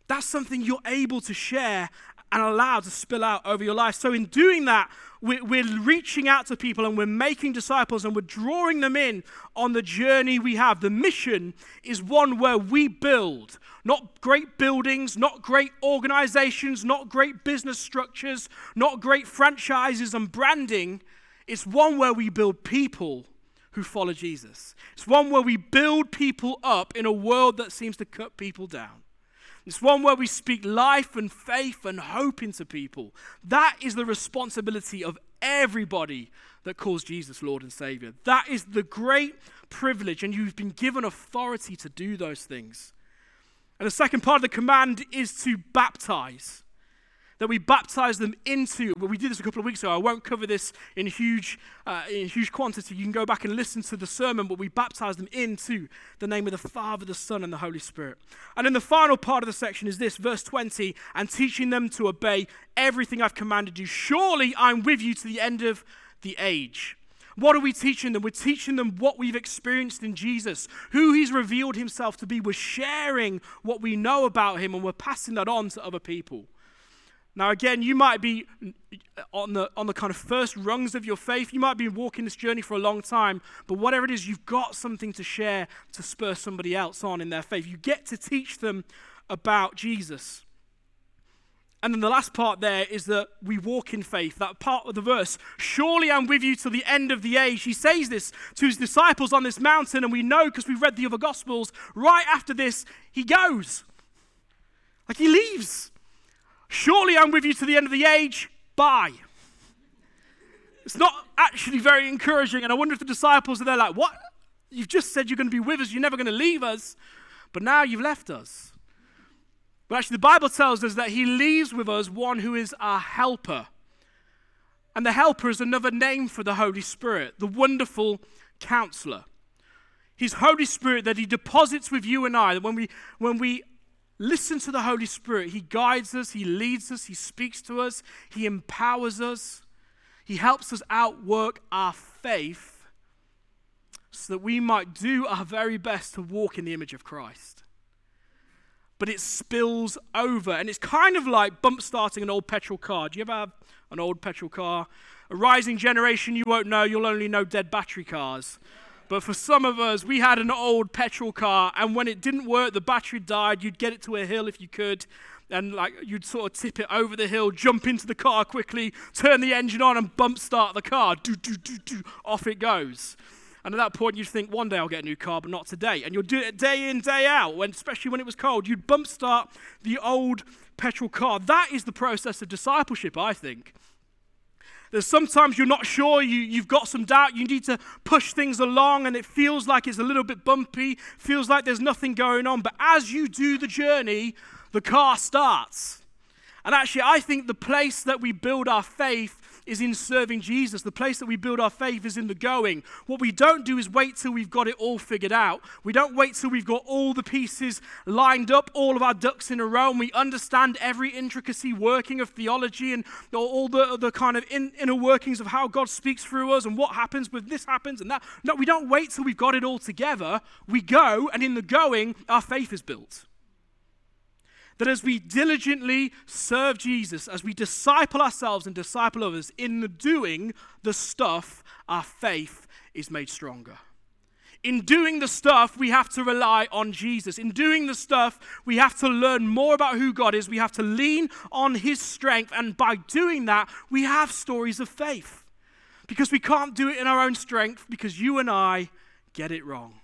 That's 0.07 0.25
something 0.25 0.63
you're 0.63 0.79
able 0.87 1.21
to 1.23 1.35
share 1.35 1.89
and 2.33 2.43
allowed 2.43 2.85
to 2.85 2.91
spill 2.91 3.25
out 3.25 3.45
over 3.45 3.65
your 3.65 3.75
life. 3.75 3.95
So, 3.95 4.13
in 4.13 4.27
doing 4.27 4.65
that, 4.67 4.91
we're, 5.21 5.65
reaching 5.81 6.29
out 6.29 6.47
to 6.47 6.57
people 6.57 6.87
and 6.87 6.97
we're 6.97 7.07
making 7.07 7.53
disciples 7.53 8.05
and 8.05 8.15
we're 8.15 8.23
drawing 8.23 8.81
them 8.81 8.97
in 8.97 9.23
on 9.55 9.73
the 9.73 9.83
journey 9.83 10.39
we 10.39 10.57
have. 10.57 10.81
The 10.81 10.91
mission 10.91 11.55
is 11.83 12.03
one 12.03 12.39
where 12.39 12.57
we 12.57 12.89
build, 12.89 13.59
not 13.85 14.21
great 14.21 14.57
buildings, 14.57 15.17
not 15.17 15.43
great 15.43 15.73
organizations, 15.83 16.85
not 16.85 17.09
great 17.09 17.45
business 17.45 17.79
structures, 17.79 18.49
not 18.75 19.01
great 19.01 19.27
franchises 19.27 20.15
and 20.15 20.31
branding. 20.31 21.03
It's 21.47 21.67
one 21.67 21.99
where 21.99 22.15
we 22.15 22.31
build 22.31 22.65
people 22.65 23.27
who 23.73 23.83
follow 23.83 24.13
Jesus. 24.13 24.75
It's 24.95 25.07
one 25.07 25.31
where 25.31 25.43
we 25.43 25.57
build 25.57 26.11
people 26.11 26.59
up 26.63 26.97
in 26.97 27.07
a 27.07 27.13
world 27.13 27.57
that 27.59 27.73
seems 27.73 27.97
to 27.99 28.05
cut 28.05 28.37
people 28.37 28.67
down. 28.67 29.00
It's 29.71 29.81
one 29.81 30.03
where 30.03 30.17
we 30.17 30.27
speak 30.27 30.65
life 30.65 31.15
and 31.15 31.31
faith 31.31 31.85
and 31.85 32.01
hope 32.01 32.43
into 32.43 32.65
people. 32.65 33.15
That 33.45 33.77
is 33.81 33.95
the 33.95 34.05
responsibility 34.05 35.05
of 35.05 35.17
everybody 35.41 36.33
that 36.65 36.77
calls 36.77 37.05
Jesus 37.05 37.41
Lord 37.41 37.63
and 37.63 37.73
Savior. 37.73 38.15
That 38.25 38.49
is 38.49 38.65
the 38.65 38.83
great 38.83 39.37
privilege, 39.69 40.25
and 40.25 40.35
you've 40.35 40.57
been 40.57 40.71
given 40.71 41.05
authority 41.05 41.77
to 41.77 41.89
do 41.89 42.17
those 42.17 42.47
things. 42.47 42.93
And 43.79 43.87
the 43.87 43.93
second 43.93 44.25
part 44.25 44.39
of 44.39 44.43
the 44.43 44.49
command 44.49 45.05
is 45.13 45.41
to 45.45 45.59
baptize 45.73 46.65
that 47.41 47.49
we 47.49 47.59
baptize 47.59 48.19
them 48.19 48.35
into. 48.45 48.95
Well, 48.99 49.09
we 49.09 49.17
did 49.17 49.31
this 49.31 49.41
a 49.41 49.43
couple 49.43 49.61
of 49.61 49.65
weeks 49.65 49.83
ago. 49.83 49.91
I 49.91 49.97
won't 49.97 50.23
cover 50.23 50.47
this 50.47 50.75
in 50.95 51.07
huge, 51.07 51.59
uh, 51.87 52.03
in 52.09 52.29
huge 52.29 52.53
quantity. 52.53 52.95
You 52.95 53.03
can 53.03 53.13
go 53.13 53.25
back 53.25 53.47
and 53.47 53.57
listen 53.57 53.83
to 53.85 53.97
the 53.97 54.07
sermon, 54.07 54.47
but 54.47 54.59
we 54.59 54.69
baptize 54.69 55.17
them 55.17 55.27
into 55.33 55.89
the 56.19 56.27
name 56.27 56.47
of 56.47 56.53
the 56.53 56.69
Father, 56.69 57.07
the 57.07 57.15
Son, 57.15 57.43
and 57.43 57.51
the 57.51 57.57
Holy 57.57 57.79
Spirit. 57.79 58.19
And 58.57 58.67
then 58.67 58.75
the 58.75 58.81
final 58.81 59.17
part 59.17 59.43
of 59.43 59.47
the 59.47 59.55
section 59.55 59.89
is 59.89 59.97
this, 59.97 60.19
verse 60.19 60.43
20, 60.43 60.95
and 61.15 61.31
teaching 61.31 61.71
them 61.71 61.89
to 61.91 62.09
obey 62.09 62.47
everything 62.77 63.23
I've 63.23 63.35
commanded 63.35 63.79
you. 63.79 63.87
Surely 63.87 64.55
I'm 64.59 64.83
with 64.83 65.01
you 65.01 65.15
to 65.15 65.25
the 65.25 65.41
end 65.41 65.63
of 65.63 65.83
the 66.21 66.37
age. 66.39 66.99
What 67.37 67.57
are 67.57 67.61
we 67.61 67.73
teaching 67.73 68.13
them? 68.13 68.21
We're 68.21 68.31
teaching 68.31 68.77
them 68.77 68.97
what 68.99 69.19
we've 69.19 69.37
experienced 69.37 70.03
in 70.03 70.15
Jesus, 70.15 70.69
who 70.91 71.15
he's 71.15 71.33
revealed 71.33 71.75
himself 71.75 72.19
to 72.19 72.27
be. 72.27 72.39
We're 72.39 72.53
sharing 72.53 73.41
what 73.63 73.81
we 73.81 73.97
know 73.97 74.27
about 74.27 74.61
him 74.61 74.75
and 74.75 74.85
we're 74.85 74.93
passing 74.93 75.37
that 75.37 75.49
on 75.49 75.71
to 75.71 75.83
other 75.83 76.01
people. 76.01 76.45
Now, 77.37 77.51
again, 77.51 77.83
you 77.83 77.95
might 77.95 78.21
be 78.21 78.47
on 79.33 79.53
the, 79.53 79.71
on 79.77 79.87
the 79.87 79.93
kind 79.93 80.11
of 80.11 80.17
first 80.17 80.57
rungs 80.57 80.95
of 80.95 81.05
your 81.05 81.17
faith. 81.17 81.53
You 81.53 81.61
might 81.61 81.79
be 81.79 81.89
walking 81.89 82.25
this 82.25 82.37
journey 82.37 82.61
for 82.61 82.75
a 82.75 82.79
long 82.79 83.03
time, 83.03 83.41
but 83.67 83.79
whatever 83.79 84.05
it 84.05 84.11
is, 84.11 84.27
you've 84.27 84.45
got 84.47 84.75
something 84.75 85.13
to 85.15 85.23
share 85.23 85.69
to 85.93 86.03
spur 86.03 86.35
somebody 86.35 86.75
else 86.75 87.05
on 87.05 87.21
in 87.21 87.31
their 87.31 87.43
faith. 87.43 87.67
You 87.67 87.77
get 87.77 88.07
to 88.07 88.17
teach 88.17 88.59
them 88.59 88.85
about 89.29 89.77
Jesus. 89.77 90.45
And 91.83 91.95
then 91.95 92.01
the 92.01 92.11
last 92.11 92.35
part 92.35 92.61
there 92.61 92.85
is 92.91 93.07
that 93.07 93.29
we 93.43 93.57
walk 93.57 93.95
in 93.95 94.03
faith. 94.03 94.37
That 94.37 94.59
part 94.59 94.87
of 94.87 94.95
the 94.95 95.01
verse, 95.01 95.39
surely 95.57 96.11
I'm 96.11 96.27
with 96.27 96.43
you 96.43 96.55
to 96.57 96.69
the 96.69 96.85
end 96.85 97.11
of 97.11 97.23
the 97.23 97.39
age. 97.39 97.63
He 97.63 97.73
says 97.73 98.11
this 98.11 98.33
to 98.57 98.67
his 98.67 98.77
disciples 98.77 99.33
on 99.33 99.45
this 99.45 99.59
mountain, 99.59 100.05
and 100.05 100.13
we 100.13 100.23
know 100.23 100.47
because 100.47 100.69
we've 100.69 100.83
read 100.83 100.97
the 100.97 101.07
other 101.07 101.17
Gospels. 101.17 101.73
Right 101.95 102.27
after 102.29 102.53
this, 102.53 102.85
he 103.11 103.25
goes. 103.25 103.85
Like 105.09 105.17
he 105.17 105.29
leaves. 105.29 105.91
Surely 106.71 107.19
I'm 107.19 107.33
with 107.33 107.45
you 107.45 107.53
to 107.53 107.67
the 107.67 107.77
end 107.77 107.87
of 107.87 107.93
the 107.93 108.05
age. 108.05 108.49
Bye. 108.77 109.11
It's 110.87 110.97
not 110.97 111.27
actually 111.37 111.79
very 111.79 112.09
encouraging. 112.09 112.63
And 112.63 112.73
I 112.73 112.77
wonder 112.77 112.93
if 112.93 113.01
the 113.01 113.05
disciples 113.05 113.61
are 113.61 113.65
there 113.65 113.77
like, 113.77 113.97
What? 113.97 114.13
You've 114.71 114.89
just 114.89 115.13
said 115.13 115.29
you're 115.29 115.37
going 115.37 115.49
to 115.49 115.51
be 115.51 115.59
with 115.59 115.81
us, 115.81 115.91
you're 115.91 116.01
never 116.01 116.17
going 116.17 116.27
to 116.27 116.33
leave 116.33 116.63
us, 116.63 116.95
but 117.53 117.65
now 117.65 117.83
you've 117.83 118.01
left 118.01 118.31
us. 118.31 118.73
But 119.89 119.99
actually, 119.99 120.15
the 120.15 120.21
Bible 120.21 120.49
tells 120.49 120.85
us 120.85 120.95
that 120.95 121.09
He 121.09 121.27
leaves 121.27 121.75
with 121.75 121.89
us 121.89 122.09
one 122.09 122.39
who 122.39 122.55
is 122.55 122.73
our 122.79 123.01
helper. 123.01 123.67
And 124.95 125.05
the 125.05 125.11
helper 125.11 125.51
is 125.51 125.61
another 125.61 125.91
name 125.91 126.29
for 126.29 126.45
the 126.45 126.55
Holy 126.55 126.83
Spirit, 126.83 127.35
the 127.39 127.49
wonderful 127.49 128.21
counselor. 128.61 129.25
His 130.15 130.35
Holy 130.35 130.67
Spirit 130.67 131.05
that 131.05 131.17
He 131.17 131.27
deposits 131.27 131.91
with 131.91 132.05
you 132.05 132.25
and 132.27 132.37
I, 132.37 132.55
that 132.55 132.63
when 132.63 132.77
we, 132.77 132.89
when 133.19 133.39
we 133.39 133.65
Listen 134.23 134.59
to 134.59 134.71
the 134.71 134.83
Holy 134.83 135.07
Spirit. 135.07 135.49
He 135.49 135.63
guides 135.63 136.15
us, 136.15 136.33
He 136.33 136.45
leads 136.45 136.93
us, 136.93 137.07
He 137.07 137.15
speaks 137.15 137.63
to 137.63 137.81
us, 137.81 138.03
He 138.29 138.45
empowers 138.45 139.19
us, 139.19 139.63
He 140.27 140.37
helps 140.37 140.75
us 140.75 140.83
outwork 140.91 141.63
our 141.73 141.95
faith 141.95 142.85
so 144.11 144.35
that 144.35 144.41
we 144.41 144.61
might 144.61 144.93
do 144.93 145.27
our 145.27 145.47
very 145.47 145.79
best 145.79 146.13
to 146.15 146.23
walk 146.23 146.59
in 146.59 146.67
the 146.67 146.75
image 146.75 146.93
of 146.93 147.03
Christ. 147.03 147.65
But 148.99 149.09
it 149.09 149.21
spills 149.21 149.97
over, 150.15 150.53
and 150.53 150.69
it's 150.69 150.79
kind 150.79 151.17
of 151.17 151.27
like 151.27 151.63
bump 151.63 151.81
starting 151.81 152.23
an 152.23 152.29
old 152.29 152.47
petrol 152.47 152.77
car. 152.77 153.09
Do 153.09 153.19
you 153.19 153.23
ever 153.23 153.33
have 153.33 153.53
an 153.91 154.01
old 154.01 154.21
petrol 154.21 154.51
car? 154.51 154.87
A 155.31 155.37
rising 155.37 155.79
generation, 155.79 156.37
you 156.37 156.45
won't 156.47 156.67
know, 156.67 156.83
you'll 156.83 157.07
only 157.07 157.27
know 157.27 157.45
dead 157.45 157.71
battery 157.71 158.05
cars. 158.05 158.59
But 159.11 159.25
for 159.25 159.35
some 159.35 159.65
of 159.65 159.81
us, 159.81 160.05
we 160.05 160.21
had 160.21 160.39
an 160.39 160.53
old 160.53 160.93
petrol 160.93 161.33
car, 161.33 161.73
and 161.75 161.97
when 161.97 162.07
it 162.07 162.21
didn't 162.21 162.47
work, 162.47 162.75
the 162.75 162.81
battery 162.81 163.19
died. 163.19 163.61
You'd 163.65 163.77
get 163.77 163.93
it 163.93 164.03
to 164.03 164.15
a 164.15 164.25
hill 164.25 164.47
if 164.47 164.61
you 164.61 164.69
could, 164.69 165.05
and 165.51 165.75
like 165.75 165.95
you'd 166.07 166.25
sort 166.25 166.53
of 166.53 166.53
tip 166.53 166.79
it 166.79 166.87
over 166.89 167.17
the 167.17 167.27
hill, 167.27 167.51
jump 167.51 167.89
into 167.89 168.07
the 168.07 168.15
car 168.15 168.45
quickly, 168.45 168.95
turn 169.13 169.41
the 169.41 169.53
engine 169.53 169.83
on, 169.83 169.97
and 169.97 170.17
bump 170.17 170.39
start 170.39 170.75
the 170.75 170.81
car. 170.81 171.17
Do 171.17 171.35
do 171.35 171.57
do 171.57 171.77
do. 171.79 172.03
Off 172.25 172.47
it 172.47 172.61
goes. 172.61 173.17
And 173.65 173.75
at 173.75 173.79
that 173.79 173.95
point, 173.95 174.17
you'd 174.17 174.29
think, 174.29 174.53
one 174.53 174.69
day 174.69 174.79
I'll 174.79 174.87
get 174.87 175.03
a 175.03 175.07
new 175.07 175.17
car, 175.17 175.41
but 175.41 175.51
not 175.51 175.67
today. 175.67 176.05
And 176.05 176.15
you'll 176.15 176.23
do 176.23 176.39
it 176.39 176.57
day 176.57 176.89
in, 176.89 177.01
day 177.01 177.27
out, 177.27 177.57
when, 177.57 177.71
especially 177.71 178.13
when 178.13 178.21
it 178.21 178.27
was 178.27 178.37
cold. 178.37 178.69
You'd 178.69 178.87
bump 178.87 179.09
start 179.09 179.51
the 179.83 179.99
old 179.99 180.45
petrol 180.77 181.11
car. 181.11 181.41
That 181.41 181.71
is 181.73 181.83
the 181.83 181.93
process 181.93 182.41
of 182.43 182.49
discipleship, 182.49 183.19
I 183.19 183.33
think. 183.33 183.75
There's 184.91 185.07
sometimes 185.07 185.57
you're 185.57 185.67
not 185.67 185.87
sure, 185.87 186.21
you, 186.21 186.41
you've 186.41 186.67
got 186.67 186.89
some 186.89 187.05
doubt, 187.05 187.37
you 187.37 187.45
need 187.45 187.65
to 187.65 187.79
push 188.05 188.33
things 188.33 188.59
along, 188.59 189.07
and 189.07 189.15
it 189.15 189.25
feels 189.25 189.69
like 189.69 189.87
it's 189.87 189.99
a 189.99 190.03
little 190.03 190.25
bit 190.25 190.45
bumpy, 190.45 190.99
feels 191.19 191.49
like 191.49 191.65
there's 191.65 191.81
nothing 191.81 192.15
going 192.15 192.47
on. 192.47 192.61
But 192.61 192.75
as 192.81 193.13
you 193.13 193.29
do 193.29 193.57
the 193.57 193.69
journey, 193.69 194.35
the 194.73 194.81
car 194.81 195.17
starts. 195.17 196.03
And 196.65 196.75
actually, 196.75 197.03
I 197.05 197.21
think 197.21 197.47
the 197.47 197.55
place 197.55 198.03
that 198.03 198.21
we 198.21 198.33
build 198.33 198.69
our 198.69 198.83
faith 198.83 199.40
is 199.71 199.81
in 199.81 199.95
serving 199.95 200.41
Jesus. 200.41 200.83
The 200.83 200.93
place 200.93 201.19
that 201.19 201.27
we 201.27 201.37
build 201.37 201.61
our 201.61 201.71
faith 201.71 202.05
is 202.05 202.17
in 202.17 202.27
the 202.27 202.35
going. 202.35 202.83
What 203.07 203.21
we 203.21 203.31
don't 203.33 203.65
do 203.65 203.79
is 203.79 203.89
wait 203.89 204.17
till 204.17 204.33
we've 204.33 204.51
got 204.51 204.69
it 204.69 204.75
all 204.75 204.99
figured 204.99 205.33
out. 205.33 205.61
We 205.85 205.93
don't 205.93 206.17
wait 206.17 206.35
till 206.35 206.51
we've 206.51 206.65
got 206.65 206.83
all 206.87 207.15
the 207.15 207.23
pieces 207.23 207.81
lined 208.05 208.51
up, 208.51 208.71
all 208.75 208.97
of 208.97 209.03
our 209.03 209.15
ducks 209.15 209.51
in 209.51 209.61
a 209.61 209.65
row, 209.65 209.91
and 209.91 209.99
we 209.99 210.11
understand 210.13 210.77
every 210.81 211.11
intricacy 211.11 211.73
working 211.73 212.21
of 212.21 212.31
theology 212.31 212.93
and 212.93 213.05
all 213.33 213.69
the, 213.69 213.97
the 213.97 214.11
kind 214.11 214.37
of 214.37 214.45
in, 214.51 214.73
inner 214.81 214.95
workings 214.95 215.41
of 215.41 215.47
how 215.47 215.69
God 215.69 215.89
speaks 215.89 216.25
through 216.25 216.53
us 216.53 216.65
and 216.65 216.77
what 216.77 216.95
happens 216.95 217.33
when 217.33 217.47
this 217.47 217.65
happens 217.65 218.01
and 218.01 218.11
that. 218.11 218.23
No, 218.43 218.55
we 218.57 218.67
don't 218.67 218.89
wait 218.89 219.11
till 219.11 219.25
we've 219.25 219.37
got 219.37 219.55
it 219.55 219.63
all 219.63 219.79
together. 219.79 220.41
We 220.67 220.81
go, 220.81 221.31
and 221.33 221.43
in 221.43 221.55
the 221.55 221.63
going, 221.63 222.17
our 222.29 222.43
faith 222.43 222.73
is 222.73 222.83
built 222.83 223.25
that 224.81 224.89
as 224.89 225.05
we 225.05 225.19
diligently 225.19 226.11
serve 226.25 226.79
Jesus, 226.79 227.29
as 227.29 227.45
we 227.45 227.53
disciple 227.53 228.23
ourselves 228.23 228.65
and 228.65 228.75
disciple 228.75 229.23
others, 229.23 229.53
in 229.59 229.81
the 229.81 229.89
doing 229.89 230.55
the 230.83 230.95
stuff, 230.95 231.63
our 231.87 232.03
faith 232.03 232.67
is 232.95 233.11
made 233.11 233.29
stronger. 233.29 233.77
In 234.65 234.81
doing 234.81 235.19
the 235.19 235.29
stuff, 235.29 235.77
we 235.77 235.91
have 235.91 236.09
to 236.11 236.25
rely 236.25 236.67
on 236.73 236.93
Jesus. 236.93 237.37
In 237.37 237.51
doing 237.51 237.89
the 237.89 237.95
stuff, 237.95 238.39
we 238.65 238.79
have 238.79 238.99
to 239.01 239.09
learn 239.09 239.47
more 239.47 239.75
about 239.75 239.99
who 239.99 240.15
God 240.15 240.35
is. 240.35 240.49
We 240.49 240.57
have 240.57 240.73
to 240.73 240.83
lean 240.83 241.29
on 241.53 241.75
His 241.75 242.01
strength. 242.01 242.51
And 242.57 242.75
by 242.75 242.97
doing 242.97 243.45
that, 243.45 243.69
we 243.91 244.05
have 244.05 244.33
stories 244.33 244.81
of 244.81 244.89
faith. 244.89 245.45
Because 246.07 246.33
we 246.33 246.41
can't 246.41 246.75
do 246.75 246.89
it 246.89 246.97
in 246.97 247.07
our 247.07 247.21
own 247.21 247.35
strength, 247.35 247.85
because 247.91 248.19
you 248.19 248.39
and 248.39 248.49
I 248.49 248.89
get 249.35 249.53
it 249.53 249.63
wrong. 249.63 250.00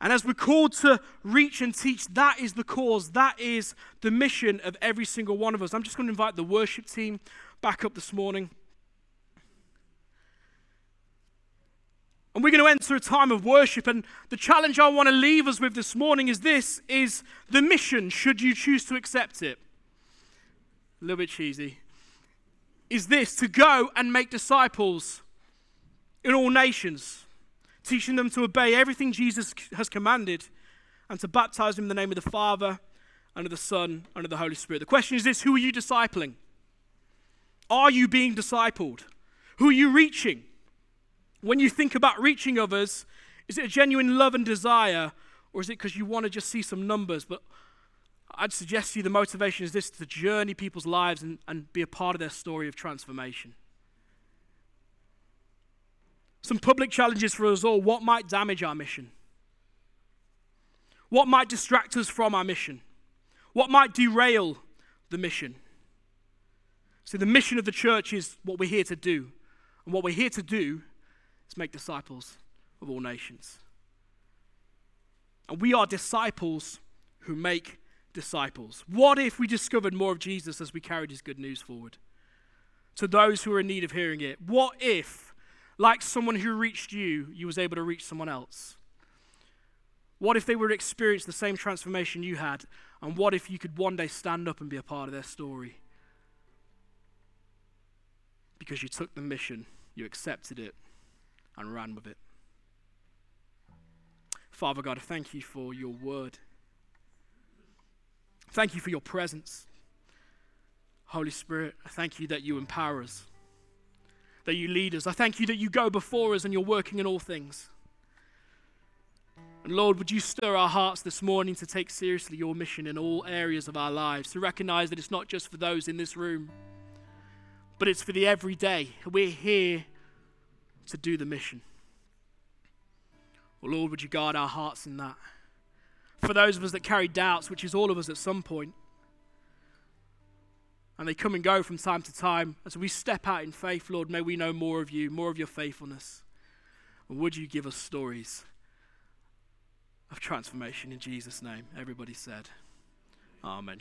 And 0.00 0.12
as 0.12 0.24
we're 0.24 0.32
called 0.32 0.72
to 0.78 0.98
reach 1.22 1.60
and 1.60 1.74
teach, 1.74 2.06
that 2.14 2.38
is 2.40 2.54
the 2.54 2.64
cause, 2.64 3.10
that 3.10 3.38
is 3.38 3.74
the 4.00 4.10
mission 4.10 4.60
of 4.64 4.76
every 4.80 5.04
single 5.04 5.36
one 5.36 5.54
of 5.54 5.62
us. 5.62 5.74
I'm 5.74 5.82
just 5.82 5.96
going 5.96 6.06
to 6.06 6.10
invite 6.12 6.36
the 6.36 6.44
worship 6.44 6.86
team 6.86 7.20
back 7.60 7.84
up 7.84 7.94
this 7.94 8.12
morning. 8.12 8.48
And 12.34 12.42
we're 12.42 12.50
going 12.50 12.64
to 12.64 12.70
enter 12.70 12.94
a 12.94 13.00
time 13.00 13.30
of 13.30 13.44
worship. 13.44 13.86
And 13.86 14.04
the 14.30 14.36
challenge 14.36 14.78
I 14.78 14.88
want 14.88 15.08
to 15.08 15.14
leave 15.14 15.46
us 15.46 15.60
with 15.60 15.74
this 15.74 15.94
morning 15.94 16.28
is 16.28 16.40
this 16.40 16.80
is 16.88 17.22
the 17.50 17.60
mission, 17.60 18.08
should 18.08 18.40
you 18.40 18.54
choose 18.54 18.84
to 18.86 18.94
accept 18.94 19.42
it. 19.42 19.58
A 21.02 21.04
little 21.04 21.18
bit 21.18 21.28
cheesy. 21.28 21.78
Is 22.88 23.08
this 23.08 23.36
to 23.36 23.48
go 23.48 23.90
and 23.96 24.12
make 24.12 24.30
disciples 24.30 25.22
in 26.24 26.34
all 26.34 26.50
nations, 26.50 27.24
teaching 27.90 28.16
them 28.16 28.30
to 28.30 28.44
obey 28.44 28.74
everything 28.74 29.12
Jesus 29.12 29.52
has 29.74 29.88
commanded 29.88 30.44
and 31.08 31.18
to 31.20 31.28
baptize 31.28 31.74
them 31.74 31.86
in 31.86 31.88
the 31.88 31.94
name 31.94 32.10
of 32.10 32.14
the 32.14 32.30
Father, 32.30 32.78
and 33.34 33.46
of 33.46 33.50
the 33.50 33.56
Son, 33.56 34.06
and 34.14 34.24
of 34.24 34.30
the 34.30 34.36
Holy 34.36 34.54
Spirit. 34.54 34.78
The 34.78 34.86
question 34.86 35.16
is 35.16 35.24
this 35.24 35.42
who 35.42 35.54
are 35.56 35.58
you 35.58 35.72
discipling? 35.72 36.34
Are 37.68 37.90
you 37.90 38.08
being 38.08 38.34
discipled? 38.34 39.02
Who 39.58 39.68
are 39.68 39.72
you 39.72 39.90
reaching? 39.90 40.44
When 41.40 41.58
you 41.58 41.68
think 41.68 41.94
about 41.94 42.20
reaching 42.20 42.58
others, 42.58 43.06
is 43.48 43.58
it 43.58 43.64
a 43.64 43.68
genuine 43.68 44.18
love 44.18 44.34
and 44.34 44.44
desire, 44.44 45.12
or 45.52 45.60
is 45.60 45.68
it 45.68 45.78
because 45.78 45.96
you 45.96 46.04
want 46.04 46.24
to 46.24 46.30
just 46.30 46.48
see 46.48 46.62
some 46.62 46.86
numbers? 46.86 47.24
But 47.24 47.42
I'd 48.34 48.52
suggest 48.52 48.92
to 48.92 49.00
you 49.00 49.02
the 49.02 49.10
motivation 49.10 49.64
is 49.64 49.72
this 49.72 49.90
to 49.90 50.06
journey 50.06 50.54
people's 50.54 50.86
lives 50.86 51.22
and, 51.22 51.38
and 51.48 51.72
be 51.72 51.82
a 51.82 51.86
part 51.86 52.14
of 52.14 52.20
their 52.20 52.30
story 52.30 52.68
of 52.68 52.76
transformation. 52.76 53.54
Some 56.42 56.58
public 56.58 56.90
challenges 56.90 57.34
for 57.34 57.46
us 57.46 57.64
all. 57.64 57.80
What 57.80 58.02
might 58.02 58.28
damage 58.28 58.62
our 58.62 58.74
mission? 58.74 59.10
What 61.08 61.28
might 61.28 61.48
distract 61.48 61.96
us 61.96 62.08
from 62.08 62.34
our 62.34 62.44
mission? 62.44 62.80
What 63.52 63.70
might 63.70 63.92
derail 63.92 64.58
the 65.10 65.18
mission? 65.18 65.56
See, 67.04 67.18
the 67.18 67.26
mission 67.26 67.58
of 67.58 67.64
the 67.64 67.72
church 67.72 68.12
is 68.12 68.36
what 68.44 68.58
we're 68.58 68.68
here 68.68 68.84
to 68.84 68.96
do. 68.96 69.32
And 69.84 69.92
what 69.92 70.04
we're 70.04 70.14
here 70.14 70.30
to 70.30 70.42
do 70.42 70.82
is 71.48 71.56
make 71.56 71.72
disciples 71.72 72.38
of 72.80 72.88
all 72.88 73.00
nations. 73.00 73.58
And 75.48 75.60
we 75.60 75.74
are 75.74 75.86
disciples 75.86 76.78
who 77.20 77.34
make 77.34 77.78
disciples. 78.12 78.84
What 78.86 79.18
if 79.18 79.38
we 79.38 79.46
discovered 79.46 79.94
more 79.94 80.12
of 80.12 80.20
Jesus 80.20 80.60
as 80.60 80.72
we 80.72 80.80
carried 80.80 81.10
his 81.10 81.22
good 81.22 81.38
news 81.38 81.60
forward 81.60 81.98
to 82.96 83.08
those 83.08 83.42
who 83.42 83.52
are 83.52 83.60
in 83.60 83.66
need 83.66 83.82
of 83.82 83.92
hearing 83.92 84.20
it? 84.20 84.40
What 84.40 84.74
if, 84.80 85.29
like 85.80 86.02
someone 86.02 86.36
who 86.36 86.52
reached 86.52 86.92
you, 86.92 87.28
you 87.32 87.46
was 87.46 87.56
able 87.56 87.74
to 87.74 87.82
reach 87.82 88.04
someone 88.04 88.28
else? 88.28 88.76
What 90.18 90.36
if 90.36 90.44
they 90.44 90.54
were 90.54 90.68
to 90.68 90.74
experience 90.74 91.24
the 91.24 91.32
same 91.32 91.56
transformation 91.56 92.22
you 92.22 92.36
had? 92.36 92.64
And 93.00 93.16
what 93.16 93.32
if 93.32 93.50
you 93.50 93.58
could 93.58 93.78
one 93.78 93.96
day 93.96 94.06
stand 94.06 94.46
up 94.46 94.60
and 94.60 94.68
be 94.68 94.76
a 94.76 94.82
part 94.82 95.08
of 95.08 95.14
their 95.14 95.22
story? 95.22 95.78
Because 98.58 98.82
you 98.82 98.90
took 98.90 99.14
the 99.14 99.22
mission, 99.22 99.64
you 99.94 100.04
accepted 100.04 100.58
it, 100.58 100.74
and 101.56 101.72
ran 101.72 101.94
with 101.94 102.06
it. 102.06 102.18
Father 104.50 104.82
God, 104.82 105.00
thank 105.00 105.32
you 105.32 105.40
for 105.40 105.72
your 105.72 105.94
word. 105.94 106.36
Thank 108.50 108.74
you 108.74 108.82
for 108.82 108.90
your 108.90 109.00
presence. 109.00 109.66
Holy 111.06 111.30
Spirit, 111.30 111.74
I 111.86 111.88
thank 111.88 112.20
you 112.20 112.26
that 112.26 112.42
you 112.42 112.58
empower 112.58 113.02
us, 113.02 113.24
that 114.44 114.54
you 114.54 114.68
lead 114.68 114.94
us. 114.94 115.06
I 115.06 115.12
thank 115.12 115.40
you 115.40 115.46
that 115.46 115.56
you 115.56 115.70
go 115.70 115.90
before 115.90 116.34
us 116.34 116.44
and 116.44 116.52
you're 116.52 116.62
working 116.62 116.98
in 116.98 117.06
all 117.06 117.18
things. 117.18 117.68
And 119.64 119.74
Lord, 119.74 119.98
would 119.98 120.10
you 120.10 120.20
stir 120.20 120.56
our 120.56 120.68
hearts 120.68 121.02
this 121.02 121.20
morning 121.20 121.54
to 121.56 121.66
take 121.66 121.90
seriously 121.90 122.36
your 122.36 122.54
mission 122.54 122.86
in 122.86 122.96
all 122.96 123.24
areas 123.28 123.68
of 123.68 123.76
our 123.76 123.90
lives, 123.90 124.30
to 124.32 124.40
recognize 124.40 124.88
that 124.90 124.98
it's 124.98 125.10
not 125.10 125.28
just 125.28 125.50
for 125.50 125.58
those 125.58 125.86
in 125.86 125.98
this 125.98 126.16
room, 126.16 126.50
but 127.78 127.86
it's 127.86 128.02
for 128.02 128.12
the 128.12 128.26
everyday. 128.26 128.88
We're 129.04 129.28
here 129.30 129.84
to 130.86 130.96
do 130.96 131.16
the 131.16 131.26
mission. 131.26 131.60
Well, 133.60 133.72
Lord, 133.72 133.90
would 133.90 134.02
you 134.02 134.08
guard 134.08 134.34
our 134.36 134.48
hearts 134.48 134.86
in 134.86 134.96
that? 134.96 135.16
For 136.22 136.32
those 136.32 136.56
of 136.56 136.64
us 136.64 136.72
that 136.72 136.82
carry 136.82 137.08
doubts, 137.08 137.50
which 137.50 137.64
is 137.64 137.74
all 137.74 137.90
of 137.90 137.98
us 137.98 138.08
at 138.08 138.16
some 138.16 138.42
point, 138.42 138.72
and 141.00 141.08
they 141.08 141.14
come 141.14 141.34
and 141.34 141.42
go 141.42 141.62
from 141.62 141.78
time 141.78 142.02
to 142.02 142.14
time, 142.14 142.56
as 142.66 142.76
we 142.76 142.86
step 142.86 143.26
out 143.26 143.42
in 143.42 143.52
faith, 143.52 143.88
Lord, 143.88 144.10
may 144.10 144.20
we 144.20 144.36
know 144.36 144.52
more 144.52 144.82
of 144.82 144.90
you, 144.90 145.10
more 145.10 145.30
of 145.30 145.38
your 145.38 145.46
faithfulness. 145.46 146.22
And 147.08 147.18
would 147.18 147.38
you 147.38 147.46
give 147.46 147.66
us 147.66 147.74
stories 147.74 148.44
of 150.10 150.20
transformation 150.20 150.92
in 150.92 150.98
Jesus' 150.98 151.40
name? 151.40 151.64
Everybody 151.74 152.12
said, 152.12 152.50
Amen. 153.42 153.78